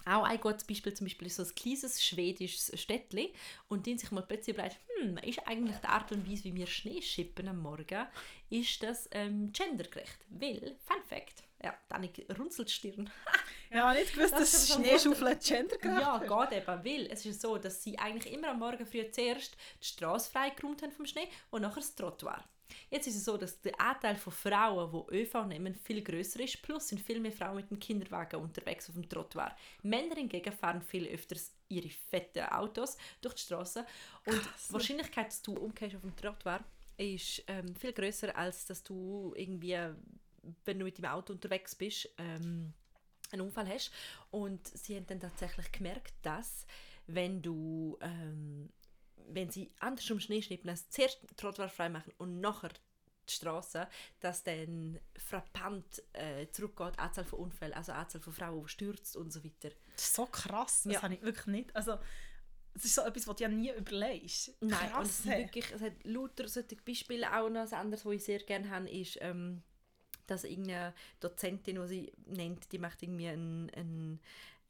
auch 0.07 0.25
ein 0.25 0.41
gutes 0.41 0.65
Beispiel 0.65 0.95
zum 0.95 1.07
Beispiel 1.07 1.27
ist 1.27 1.37
so 1.37 1.43
ein 1.43 1.55
kleines 1.55 2.05
schwedisches 2.05 2.81
Städtchen 2.81 3.29
und 3.69 3.87
die 3.87 3.99
sich 3.99 4.11
mal 4.13 4.23
plötzlich 4.23 4.55
überlegt, 4.55 4.79
hm, 5.01 5.19
ist 5.19 5.47
eigentlich 5.47 5.77
die 5.79 5.87
Art 5.87 6.13
und 6.13 6.31
Weise, 6.31 6.45
wie 6.45 6.55
wir 6.55 6.67
Schnee 6.67 7.03
schippen 7.03 7.49
am 7.49 7.59
Morgen, 7.59 8.07
ist 8.49 8.83
das 8.83 9.09
ähm, 9.13 9.53
gendergerecht? 9.53 10.19
Weil, 10.29 10.77
Fun 10.87 11.03
Fact, 11.09 11.43
ja, 11.63 11.75
dann 11.89 12.09
runzelt 12.39 12.69
die 12.69 12.73
Stirn. 12.73 13.11
Ja, 13.69 13.93
nicht 13.93 14.15
gewusst, 14.15 14.33
Das 14.33 14.53
dass 14.53 14.71
ein 14.71 14.85
Schneeschaufeln 14.85 15.39
gendergerecht 15.41 16.01
Ja, 16.01 16.19
geht 16.19 16.59
eben, 16.59 16.85
weil 16.85 17.07
es 17.11 17.27
ist 17.27 17.41
so, 17.41 17.59
dass 17.59 17.83
sie 17.83 17.99
eigentlich 17.99 18.33
immer 18.33 18.51
am 18.51 18.61
Morgen 18.61 18.87
früh 18.87 19.11
zuerst 19.11 19.57
die 19.83 19.87
Straße 19.87 20.31
freigeräumt 20.31 20.83
haben 20.83 20.93
vom 20.93 21.05
Schnee 21.05 21.29
und 21.51 21.63
nachher 21.63 21.81
das 21.81 21.97
Trottoir. 21.97 22.45
Jetzt 22.91 23.07
ist 23.07 23.17
es 23.17 23.25
so, 23.25 23.37
dass 23.37 23.61
der 23.61 23.81
Anteil 23.81 24.17
von 24.17 24.33
Frauen, 24.33 25.05
die 25.11 25.17
ÖV 25.17 25.45
nehmen, 25.47 25.75
viel 25.75 26.03
größer 26.03 26.41
ist, 26.41 26.63
plus 26.63 26.89
sind 26.89 27.01
viel 27.01 27.21
mehr 27.21 27.33
Frauen 27.33 27.57
mit 27.57 27.71
dem 27.71 27.79
Kinderwagen 27.79 28.41
unterwegs 28.41 28.89
auf 28.89 28.95
dem 28.95 29.09
Trottoir. 29.09 29.55
Männer 29.83 30.15
hingegen 30.15 30.53
fahren 30.53 30.83
viel 30.83 31.07
öfters 31.07 31.53
ihre 31.69 31.89
fetten 31.89 32.45
Autos 32.45 32.97
durch 33.21 33.35
die 33.35 33.43
Straße 33.43 33.85
und 34.27 34.41
die 34.69 34.73
Wahrscheinlichkeit, 34.73 35.29
dass 35.29 35.43
du 35.43 35.55
umkehrst 35.55 35.97
auf 35.97 36.03
dem 36.03 36.17
Trottoir, 36.17 36.61
ist 36.97 37.43
ähm, 37.47 37.75
viel 37.77 37.93
größer 37.93 38.37
als 38.37 38.67
dass 38.67 38.83
du 38.83 39.35
irgendwie, 39.37 39.79
wenn 40.65 40.79
du 40.79 40.85
mit 40.85 40.99
dem 40.99 41.05
Auto 41.05 41.33
unterwegs 41.33 41.75
bist, 41.75 42.09
ähm, 42.19 42.73
einen 43.33 43.43
Unfall 43.43 43.69
hast. 43.69 43.91
Und 44.31 44.67
sie 44.67 44.97
haben 44.97 45.07
dann 45.07 45.21
tatsächlich 45.21 45.71
gemerkt, 45.73 46.15
dass 46.23 46.67
wenn 47.07 47.43
du, 47.43 47.99
ähm, 48.01 48.71
wenn 49.29 49.51
sie 49.51 49.73
andersrum 49.81 50.21
Schnee 50.21 50.43
schnippen, 50.43 50.71
als 50.71 50.89
zuerst 50.91 51.23
den 51.23 51.37
Trottoir 51.37 51.69
frei 51.69 51.89
machen 51.89 52.13
und 52.19 52.41
nachher 52.41 52.71
die 53.29 53.33
Straße, 53.33 53.89
dass 54.21 54.45
dann 54.45 55.01
frappant 55.17 56.03
äh, 56.13 56.47
zurückgeht, 56.53 56.95
die 56.95 56.99
Anzahl 57.01 57.25
von 57.25 57.41
Unfällen, 57.41 57.75
also 57.75 57.93
die 57.93 57.99
Anzahl 57.99 58.21
von 58.21 58.33
Frauen, 58.33 58.63
die 58.63 58.69
stürzt 58.69 59.17
und 59.17 59.33
so 59.33 59.43
weiter. 59.45 59.71
Das 59.97 60.05
ist 60.05 60.15
so 60.15 60.27
krass, 60.27 60.83
das 60.85 60.93
Ja. 60.95 61.03
habe 61.03 61.15
ich 61.15 61.23
wirklich 61.23 61.47
nicht. 61.47 61.75
Also, 61.75 61.99
es 62.75 62.85
ist 62.85 62.95
so 62.95 63.03
etwas, 63.03 63.27
was 63.27 63.37
du 63.37 63.43
ja 63.45 63.49
nie 63.49 63.71
überlegst. 63.73 64.55
Nein, 64.61 64.71
und 64.71 64.75
es, 64.77 64.91
Krass, 64.93 65.23
sind 65.23 65.33
hey. 65.33 65.45
wirklich, 65.45 65.73
es 65.73 65.81
hat 65.81 66.05
lauter 66.05 66.47
solche 66.47 66.77
Beispiele. 66.77 67.27
Auch 67.37 67.49
noch 67.49 67.63
ein 67.63 67.73
anderes, 67.75 68.05
was 68.05 68.13
ich 68.13 68.25
sehr 68.25 68.39
gerne 68.41 68.69
habe, 68.71 68.89
ist, 68.91 69.19
ähm, 69.23 69.63
dass 70.27 70.45
irgendeine 70.45 70.93
Dozentin, 71.21 71.81
die 71.81 71.89
sie 71.89 72.13
nennt, 72.27 72.71
die 72.73 72.79
macht 72.79 73.03
irgendwie 73.03 73.29
einen, 73.29 73.71
einen, 73.71 74.21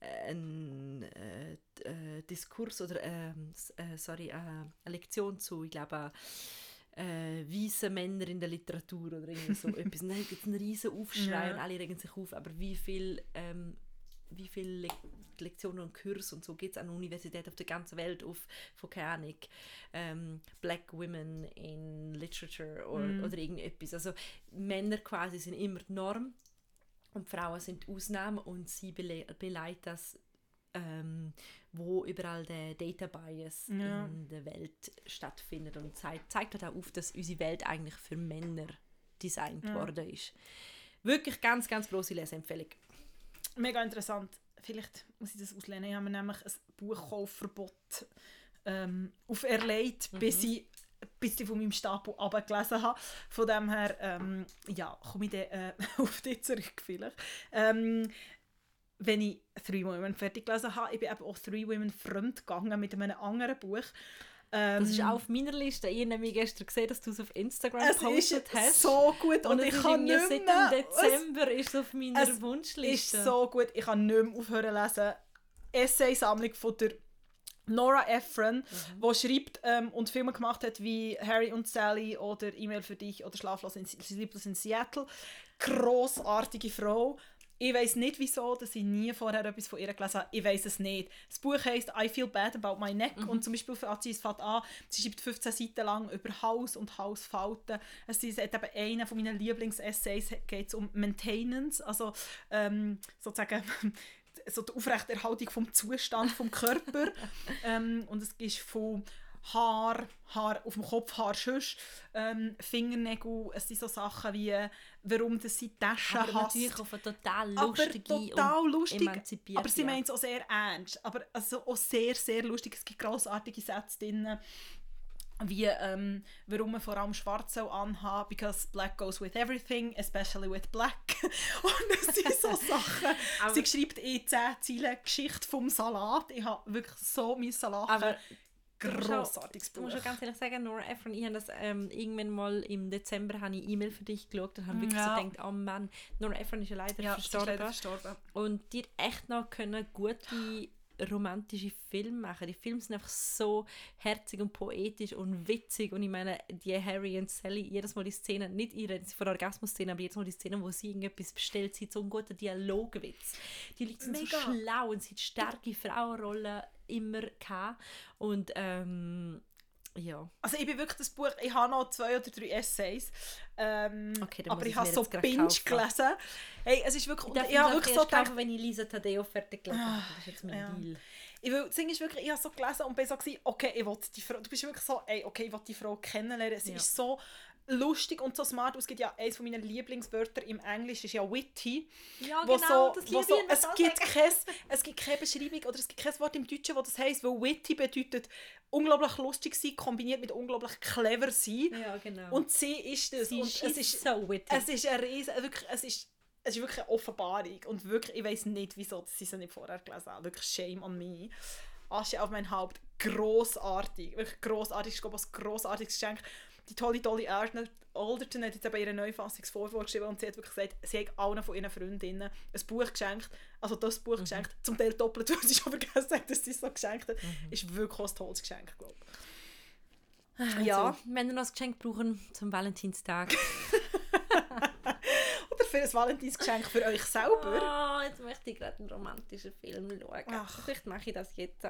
einen 0.01 1.03
äh, 1.03 1.53
äh, 1.85 2.23
Diskurs 2.23 2.81
oder 2.81 3.03
ähm, 3.03 3.53
äh, 3.77 3.97
sorry, 3.97 4.29
äh, 4.29 4.33
eine 4.33 4.73
Lektion 4.87 5.39
zu, 5.39 5.65
ich 5.65 5.71
glaube, 5.71 6.13
äh, 6.97 7.45
weiße 7.47 7.91
Männer 7.91 8.27
in 8.29 8.41
der 8.41 8.49
Literatur 8.49 9.09
oder 9.09 9.29
irgendwie 9.29 9.55
so 9.55 9.69
etwas. 9.77 10.03
Und 10.03 10.09
dann 10.11 10.19
gibt 10.19 10.33
es 10.43 10.45
einen 10.47 10.55
riesen 10.57 10.91
Aufschrei 10.93 11.49
Ja. 11.49 11.53
und 11.55 11.59
alle 11.61 11.79
regen 11.79 11.99
sich 11.99 12.17
auf. 12.17 12.33
Aber 12.33 12.59
wie 12.59 12.77
viel, 12.77 13.23
ähm, 13.35 13.77
wie 14.31 14.49
viele 14.49 14.81
Le 14.83 14.89
Lektionen 15.39 15.81
und 15.85 15.93
Kurse 15.93 16.35
und 16.35 16.43
so 16.47 16.55
gibt 16.55 16.77
es 16.77 16.83
an 16.83 16.89
Universitäten 16.89 17.51
auf 17.51 17.55
der 17.57 17.67
ganzen 17.67 17.99
Welt 17.99 18.25
auf, 18.25 18.47
von 18.75 18.89
keine 18.89 19.09
Ahnung, 19.09 19.35
ähm, 19.93 20.41
Black 20.63 20.95
Women 20.95 21.45
in 21.57 22.15
Literature 22.15 22.87
oder, 22.89 23.05
Mhm. 23.09 23.23
oder 23.23 23.37
irgendetwas. 23.37 23.93
Also 23.93 24.13
Männer 24.53 24.97
quasi 24.97 25.39
sind 25.39 25.53
immer 25.53 25.81
die 25.81 25.93
Norm 25.93 26.33
und 27.17 27.29
Frauen 27.29 27.61
sind 27.61 27.87
die 27.87 27.93
Ausnahme 27.93 28.41
und 28.43 28.69
sie 28.69 28.93
bele 28.93 29.25
beleidigt 29.39 29.87
das 29.87 30.19
ähm, 30.75 31.33
wo 31.73 32.05
überall 32.05 32.45
der 32.45 32.75
Data 32.75 33.07
Bias 33.07 33.69
Ja. 33.69 34.05
in 34.07 34.29
der 34.29 34.45
Welt 34.45 34.93
stattfindet 35.07 35.77
und 35.79 35.97
zeigt, 35.97 36.31
zeigt 36.31 36.53
halt 36.53 36.65
auch 36.65 36.77
auf, 36.79 36.93
dass 36.93 37.13
unsere 37.13 37.39
Welt 37.41 37.67
eigentlich 37.67 37.95
für 37.95 38.17
Männer 38.17 38.67
designt 39.23 39.65
Ja. 39.65 39.75
worden 39.75 40.11
ist. 40.11 40.35
Wirklich 41.03 41.41
ganz, 41.41 41.67
ganz 41.67 41.89
große 41.89 42.13
Leseempfehlung. 42.13 42.67
Mega 43.57 43.83
interessant. 43.83 44.31
Vielleicht 44.63 45.07
muss 45.19 45.35
ich 45.35 45.41
das 45.41 45.55
auslehnen. 45.57 45.85
Ich 45.89 45.95
habe 45.95 46.05
mir 46.05 46.11
nämlich 46.11 46.45
ein 46.45 46.53
Buchkaufverbot 46.77 48.07
ähm, 48.67 49.13
auferlegt, 49.29 50.13
Mhm. 50.13 50.19
bis 50.19 50.43
ich 50.45 50.67
ein 51.07 51.19
bisschen 51.21 51.47
von 51.47 51.59
meinem 51.59 51.73
Stapel 51.73 52.15
abgelesen 52.19 52.83
habe. 52.83 52.99
Von 53.31 53.47
dem 53.47 53.71
her, 53.71 53.97
ähm, 54.01 54.47
ja, 54.69 54.99
komme 55.13 55.25
ich 55.27 55.31
dann 55.31 55.41
äh, 55.43 55.73
auf 55.99 56.21
dich 56.21 56.43
zurück 56.45 56.83
vielleicht. 56.85 57.17
Ähm, 57.53 58.11
wenn 58.99 59.21
ich 59.21 59.41
Three 59.65 59.85
Women 59.85 60.15
fertig 60.15 60.47
gelesen 60.47 60.75
habe, 60.75 60.95
ich 60.95 61.01
bin 61.01 61.11
eben 61.11 61.23
auch 61.25 61.39
Three 61.39 61.67
Women 61.67 61.91
fremd 61.91 62.47
gegangen 62.47 62.79
mit 62.81 62.95
einem 62.95 63.11
anderen 63.19 63.59
Buch. 63.59 63.83
Ähm, 64.53 64.81
Das 64.81 64.91
ist 64.91 65.01
auch 65.03 65.15
auf 65.15 65.29
meiner 65.29 65.53
Liste. 65.53 65.89
Ich 65.89 66.09
habe 66.11 66.33
gestern 66.33 66.67
gesehen, 66.67 66.89
dass 66.89 67.01
du 67.01 67.11
es 67.11 67.21
auf 67.21 67.35
Instagram 67.35 67.81
es 67.83 67.99
gepostet 67.99 68.47
ist 68.47 68.55
hast. 68.55 68.83
so 68.83 69.15
gut 69.21 69.45
und 69.45 69.53
und, 69.53 69.59
es 69.59 69.67
ich 69.67 69.75
ist 69.75 69.83
kann 69.83 70.05
nicht 70.05 70.21
seit 70.29 70.45
mehr. 70.45 70.71
dem 70.71 70.85
Dezember 70.85 71.51
ist 71.51 71.69
es 71.75 71.81
auf 71.81 71.93
meiner 71.93 72.23
es 72.23 72.41
Wunschliste. 72.41 73.17
ist 73.17 73.25
so 73.25 73.51
gut. 73.51 73.67
Ich 73.75 73.85
kann 73.85 74.07
nicht 74.07 74.23
mehr 74.23 74.39
aufhören 74.39 74.75
zu 74.75 75.01
lesen. 75.01 75.15
Essay-Sammlung 75.73 76.55
von 76.55 76.77
der 76.79 76.93
Nora 77.67 78.09
Ephron, 78.09 78.63
die 79.03 79.15
schreibt 79.15 79.61
ähm, 79.63 79.89
und 79.91 80.09
Filme 80.09 80.33
gemacht 80.33 80.65
hat 80.65 80.81
wie 80.81 81.19
Harry 81.21 81.53
und 81.53 81.67
Sally 81.67 82.17
oder 82.17 82.55
E-Mail 82.55 82.83
für 82.83 82.97
dich 82.97 83.25
oder 83.25 83.37
Schlaflos 83.37 83.77
in, 83.77 83.87
in 84.45 84.55
Seattle. 84.55 85.07
Grossartige 85.59 86.71
Frau. 86.71 87.19
Ich 87.59 87.73
weiß 87.73 87.97
nicht 87.97 88.19
wieso, 88.19 88.55
dass 88.55 88.75
ich 88.77 88.85
nie 88.85 89.15
vorher 89.15 89.43
etwas 89.43 89.67
von 89.67 89.79
ihr 89.79 89.93
gelesen 89.95 90.21
habe. 90.21 90.29
Ich 90.31 90.45
weiß 90.45 90.67
es 90.67 90.79
nicht. 90.79 91.11
Das 91.29 91.39
Buch 91.39 91.65
heißt 91.65 91.91
I 91.99 92.09
Feel 92.09 92.27
Bad 92.27 92.55
About 92.57 92.79
My 92.79 92.93
Neck 92.93 93.17
und 93.27 93.43
zum 93.43 93.55
Beispiel 93.55 93.75
fängt 93.75 94.03
sie 94.03 94.11
es 94.11 94.21
fängt 94.21 94.41
an, 94.41 94.63
sie 94.91 95.03
schreibt 95.03 95.23
15 95.23 95.53
Seiten 95.53 95.87
lang 95.87 96.11
über 96.11 96.43
Haus 96.43 96.77
und 96.77 96.99
Hausfalten. 96.99 97.79
Es 98.07 98.23
ist 98.23 98.39
eben 98.39 98.61
einer 98.75 99.07
von 99.07 99.17
meinen 99.17 99.39
Lieblingsessays 99.39 100.35
geht 100.47 100.75
um 100.75 100.91
Maintenance, 100.93 101.81
also 101.81 102.13
ähm, 102.51 102.99
sozusagen 103.21 103.63
so 104.47 104.63
die 104.63 104.73
Aufrechterhaltung 104.75 105.51
vom 105.51 105.73
Zustand 105.73 106.31
vom 106.31 106.51
Körper 106.51 107.13
ähm, 107.65 108.05
und 108.09 108.23
es 108.23 108.33
ist 108.39 108.61
von 108.61 109.05
Haar, 109.53 110.09
Haar 110.35 110.61
auf 110.65 110.75
dem 110.75 110.83
Kopf, 110.83 111.17
Haar 111.17 111.35
sonst, 111.35 111.79
ähm, 112.15 112.57
Fingernägel, 112.59 113.51
es 113.55 113.69
sind 113.69 113.79
so 113.79 113.87
Sachen 113.87 114.33
wie, 114.33 114.53
warum 115.05 115.39
das 115.39 115.57
sie 115.57 115.71
Taschen 115.79 116.19
aber 116.19 116.35
hasst. 116.35 116.57
natürlich 116.57 116.81
auf 116.81 116.93
eine 116.93 117.03
total 117.03 117.59
Aber 117.59 117.67
lustige 117.69 118.03
total 118.03 118.59
und 118.65 118.73
lustig. 118.73 119.09
Aber 119.55 119.69
sie 119.69 119.83
Art. 119.83 119.91
meint 119.91 120.05
es 120.05 120.11
auch 120.11 120.17
sehr 120.17 120.45
ernst. 120.51 121.05
Aber 121.05 121.25
also 121.33 121.65
auch 121.65 121.77
sehr, 121.77 122.15
sehr 122.17 122.43
lustig. 122.43 122.75
Es 122.75 122.85
gibt 122.85 122.99
grossartige 122.99 123.61
Sätze 123.61 123.99
drin, 124.01 124.37
wie 125.45 125.65
ähm, 125.65 126.25
warum 126.47 126.73
man 126.73 126.81
vor 126.81 126.97
allem 126.97 127.13
schwarz 127.15 127.55
soll 127.55 127.69
anhaben, 127.69 128.29
because 128.29 128.67
black 128.73 128.97
goes 128.97 129.21
with 129.21 129.35
everything, 129.35 129.95
especially 129.99 130.51
with 130.51 130.67
black. 130.73 130.97
Und 131.63 131.73
das 132.07 132.15
sind 132.15 132.33
so 132.41 132.49
Sachen. 132.69 133.17
Aber- 133.43 133.55
sie 133.55 133.67
schreibt 133.67 133.99
in 133.99 134.27
10 134.27 134.39
Zeilen 134.61 134.97
Geschichte 135.03 135.47
vom 135.47 135.69
Salat. 135.69 136.31
Ich 136.31 136.45
habe 136.45 136.73
wirklich 136.73 136.97
so 136.99 137.37
mein 137.37 137.53
Salat. 137.53 137.89
Aber 137.91 138.11
auch- 138.13 138.17
Grossartiges 138.79 139.69
Ich 139.69 139.73
Buch. 139.73 139.83
muss 139.85 139.93
schon 139.95 140.03
ganz 140.03 140.21
ehrlich 140.21 140.37
sagen, 140.37 140.63
Nora 140.65 140.83
Ephron, 140.91 141.15
ich 141.15 141.25
habe 141.25 141.33
das 141.33 141.47
ähm, 141.61 141.89
irgendwann 141.91 142.29
mal 142.29 142.61
im 142.61 142.91
Dezember 142.91 143.41
habe 143.41 143.57
ich 143.57 143.67
E-Mail 143.71 143.91
für 143.91 144.05
dich 144.05 144.29
geschaut 144.29 144.59
und 144.59 144.67
habe 144.67 144.81
wirklich 144.83 145.01
Ja. 145.01 145.17
so 145.17 145.25
gedacht, 145.25 145.47
oh 145.49 145.51
Mann, 145.51 145.89
Nora 146.19 146.35
Ephron 146.35 146.61
ist 146.61 146.69
ja 146.69 146.77
leider 146.77 147.03
ja, 147.03 147.15
sie 147.15 147.21
ist 147.21 147.31
verstorben. 147.31 147.47
leider 147.47 147.65
verstorben. 147.65 148.17
Und 148.35 148.73
die 148.75 148.81
hat 148.83 148.89
echt 148.99 149.29
noch 149.31 149.49
können 149.49 149.87
gute 149.95 150.69
romantische 151.11 151.71
Filme 151.91 152.21
machen. 152.21 152.47
Die 152.47 152.55
Filme 152.55 152.81
sind 152.81 152.95
einfach 152.95 153.09
so 153.09 153.67
herzig 153.99 154.41
und 154.41 154.53
poetisch 154.53 155.13
und 155.13 155.47
witzig 155.49 155.93
und 155.93 156.03
ich 156.03 156.09
meine, 156.09 156.39
die 156.51 156.83
Harry 156.83 157.19
und 157.19 157.31
Sally, 157.31 157.61
jedes 157.61 157.95
Mal 157.95 158.05
die 158.05 158.11
Szene, 158.11 158.49
nicht 158.49 158.75
ihre 158.75 159.01
von 159.05 159.29
Orgasmus-Szene, 159.29 159.93
aber 159.93 160.01
jedes 160.01 160.17
Mal 160.17 160.25
die 160.25 160.31
Szene, 160.31 160.61
wo 160.61 160.71
sie 160.71 160.89
irgendetwas 160.89 161.33
bestellt, 161.33 161.75
sie 161.75 161.87
hat 161.87 161.93
so 161.93 162.01
einen 162.01 162.11
guten 162.11 162.37
Dialogwitz. 162.37 163.39
Die 163.79 163.85
Leute 163.87 164.05
sind 164.05 164.17
so 164.17 164.23
Mega. 164.23 164.43
schlau 164.43 164.91
und 164.91 165.03
sie 165.03 165.11
hat 165.11 165.21
starke 165.21 165.75
Frauenrollen 165.75 166.63
immer 166.89 167.23
gehabt. 167.39 167.83
und 168.19 168.53
ähm, 168.55 169.41
ja. 169.97 170.29
Also 170.43 170.57
ich 170.59 170.67
bin 170.67 170.79
wirklich 170.79 170.99
das 170.99 171.11
Buch, 171.11 171.29
ich 171.41 171.53
habe 171.53 171.71
noch 171.71 171.91
zwei 171.91 172.17
oder 172.17 172.31
drei 172.31 172.49
Essays, 172.49 173.11
ähm, 173.57 174.13
Okay, 174.23 174.45
aber 174.49 174.63
ich 174.63 174.69
ich 174.71 174.77
habe 174.77 174.91
so 174.91 175.03
binge 175.05 175.45
kaufen. 175.45 175.65
gelesen. 175.65 176.13
Hey, 176.65 176.83
es 176.85 176.95
ist 176.95 177.07
wirklich, 177.09 177.29
Ich 177.29 177.35
darf 177.35 177.51
ich 177.51 177.59
habe 177.59 177.75
wirklich 177.75 177.95
so 177.95 178.05
gedacht, 178.05 178.37
wenn 178.37 178.51
ich 178.51 178.61
Lisa 178.61 178.85
Tadeo 178.85 179.25
fertig 179.25 179.65
gelesen 179.65 179.85
habe. 179.85 180.03
Das 180.09 180.19
ist 180.19 180.27
jetzt 180.27 180.45
mein 180.45 180.59
ja. 180.59 180.69
Deal. 180.71 180.97
ich 181.43 181.51
will, 181.53 181.65
das 181.67 181.75
Ding 181.77 181.89
ist 181.89 182.01
wirklich, 182.01 182.25
ich 182.25 182.31
habe 182.31 182.41
so 182.41 182.51
gelesen 182.51 182.83
und 182.87 182.95
bin 182.97 183.07
so 183.07 183.17
gewesen, 183.17 183.39
okay, 183.45 183.73
ich 183.75 183.87
will 183.87 183.99
die 184.15 184.21
Frau, 184.21 184.35
du 184.41 184.51
bist 184.51 184.63
wirklich 184.63 184.85
so, 184.85 185.03
ey, 185.07 185.25
okay, 185.25 185.45
ich 185.45 185.53
will 185.53 185.61
die 185.67 185.75
Frau 185.75 185.97
kennenlernen, 185.97 186.59
sie 186.61 186.71
Ja. 186.73 186.77
ist 186.77 186.95
so 186.95 187.19
lustig 187.69 188.21
und 188.21 188.37
so 188.37 188.45
smart, 188.45 188.77
es 188.77 188.87
gibt 188.87 189.01
ja, 189.01 189.13
eines 189.17 189.39
meiner 189.41 189.59
Lieblingswörter 189.59 190.45
im 190.45 190.61
Englisch 190.61 191.05
ist 191.05 191.15
ja 191.15 191.29
witty, 191.31 191.89
Ja, 192.21 192.43
wo 192.47 192.55
genau, 192.57 192.95
so, 192.95 193.03
wo 193.13 193.23
so 193.23 193.35
es, 193.49 193.67
gibt 193.75 194.01
kein, 194.01 194.33
es 194.69 194.83
gibt 194.83 194.99
keine 194.99 195.19
Beschreibung 195.19 195.63
oder 195.65 195.79
es 195.79 195.89
gibt 195.89 196.01
kein 196.01 196.19
Wort 196.21 196.37
im 196.37 196.47
Deutschen, 196.47 196.77
wo 196.77 196.83
das 196.83 196.97
heisst, 196.99 197.25
weil 197.25 197.41
witty 197.41 197.75
bedeutet 197.75 198.29
unglaublich 198.71 199.17
lustig 199.19 199.55
sein, 199.55 199.75
kombiniert 199.77 200.21
mit 200.21 200.33
unglaublich 200.33 200.79
clever 200.81 201.31
sein 201.31 201.71
Ja, 201.73 201.97
genau. 201.97 202.35
und 202.35 202.51
sie 202.51 202.81
ist 202.81 203.13
das 203.13 203.29
sie 203.29 203.41
und 203.41 203.49
ist, 203.49 203.63
es 203.63 203.77
ist 203.77 204.01
so 204.03 204.29
witty. 204.29 204.55
es 204.55 204.69
ist 204.69 204.87
eine 204.87 205.03
riesen, 205.03 205.35
wirklich, 205.43 205.67
es 205.71 205.85
ist, 205.85 206.09
es 206.45 206.55
ist 206.57 206.63
wirklich 206.63 206.81
eine 206.81 206.91
Offenbarung 206.91 207.61
und 207.67 207.85
wirklich, 207.85 208.17
ich 208.17 208.25
weiß 208.25 208.47
nicht, 208.47 208.77
wieso 208.77 209.01
dass 209.01 209.21
ich 209.21 209.29
sie 209.29 209.37
nicht 209.37 209.53
vorher 209.53 209.81
gelesen 209.81 210.13
habe. 210.13 210.25
Wirklich 210.25 210.45
shame 210.47 210.83
on 210.83 210.97
me. 210.97 211.31
Asche 211.89 212.23
auf 212.23 212.31
mein 212.31 212.51
Haupt, 212.51 212.81
grossartig, 212.99 214.17
wirklich 214.17 214.41
grossartig, 214.41 214.95
ich 214.95 215.01
glaube, 215.01 215.17
ein 215.17 215.33
grossartiges 215.33 215.95
Geschenk. 215.95 216.21
Die 216.69 216.75
tolle, 216.75 217.01
tolle 217.01 217.33
Alderton 217.33 217.69
Alderton 217.97 218.45
hat 218.45 218.55
jetzt 218.55 218.65
eben 218.65 218.77
ihre 218.77 218.95
Neufassung 218.95 219.45
vorgeschrieben 219.45 220.07
und 220.07 220.21
sie 220.21 220.27
hat 220.27 220.37
wirklich 220.37 220.55
gesagt, 220.55 220.77
sie 220.83 220.99
hat 221.01 221.19
allen 221.19 221.43
von 221.43 221.57
ihren 221.57 221.71
Freundinnen 221.71 222.31
ein 222.31 222.67
Buch 222.67 222.91
geschenkt, 222.91 223.31
also 223.61 223.75
das 223.77 223.99
Buch 223.99 224.19
geschenkt, 224.19 224.55
zum 224.63 224.77
Teil 224.77 224.93
doppelt, 224.93 225.31
weil 225.35 225.49
sie 225.49 225.55
schon 225.55 225.73
vergessen 225.73 226.11
hat, 226.11 226.31
dass 226.31 226.45
sie 226.45 226.51
es 226.51 226.61
so 226.61 226.71
geschenkt 226.71 227.09
hat. 227.09 227.17
Ist 227.51 227.75
wirklich 227.75 227.99
ein 227.99 228.15
tolles 228.15 228.41
Geschenk, 228.41 228.77
glaube 228.79 228.95
ich. 228.95 230.67
Ja. 230.67 230.89
Also, 230.89 230.99
wenn 231.07 231.29
ihr 231.29 231.33
noch 231.33 231.47
ein 231.47 231.51
Geschenk 231.51 231.79
brauchen 231.79 232.21
zum 232.35 232.53
Valentinstag. 232.53 233.35
Oder 235.51 235.65
für 235.65 235.79
ein 235.79 235.93
Valentinsgeschenk 235.93 236.67
für 236.67 236.85
euch 236.85 237.03
selber. 237.05 237.99
Oh, 237.99 238.03
jetzt 238.03 238.21
möchte 238.21 238.51
ich 238.51 238.59
gerade 238.59 238.79
einen 238.79 238.91
romantischen 238.91 239.55
Film 239.55 239.99
schauen. 239.99 240.25
Ach. 240.27 240.65
Vielleicht 240.65 240.85
mache 240.85 241.09
ich 241.09 241.15
das 241.15 241.35
jetzt. 241.37 241.67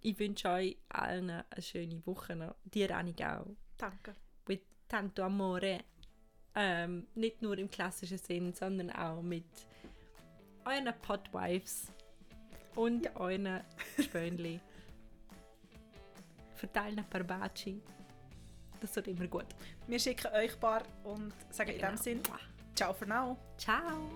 Ich 0.00 0.18
wünsche 0.18 0.48
euch 0.48 0.76
allen 0.88 1.30
eine 1.30 1.44
schöne 1.62 2.04
Woche 2.06 2.36
noch. 2.36 2.54
Dir, 2.64 2.96
Annik, 2.96 3.20
auch. 3.22 3.46
Danke. 3.76 4.14
Mit 4.46 4.62
tanto 4.88 5.22
amore. 5.24 5.80
Ähm, 6.54 7.06
nicht 7.14 7.42
nur 7.42 7.58
im 7.58 7.70
klassischen 7.70 8.18
Sinn, 8.18 8.52
sondern 8.52 8.90
auch 8.90 9.22
mit 9.22 9.44
euren 10.64 10.92
Podwives 11.02 11.92
und 12.74 13.14
euren 13.16 13.60
Spönli. 14.00 14.60
Verteilen 16.54 16.98
ein 16.98 17.08
paar 17.10 17.22
Baci. 17.24 17.80
Das 18.80 18.92
tut 18.92 19.08
immer 19.08 19.26
gut. 19.26 19.46
Wir 19.86 19.98
schicken 19.98 20.28
euch 20.32 20.54
ein 20.54 20.60
paar 20.60 20.82
und 21.04 21.32
sagen 21.50 21.70
in 21.70 21.76
Genau. 21.78 21.88
dem 21.92 21.96
Sinn, 21.96 22.20
ciao 22.74 22.92
für 22.92 23.06
now. 23.06 23.36
Ciao! 23.56 24.08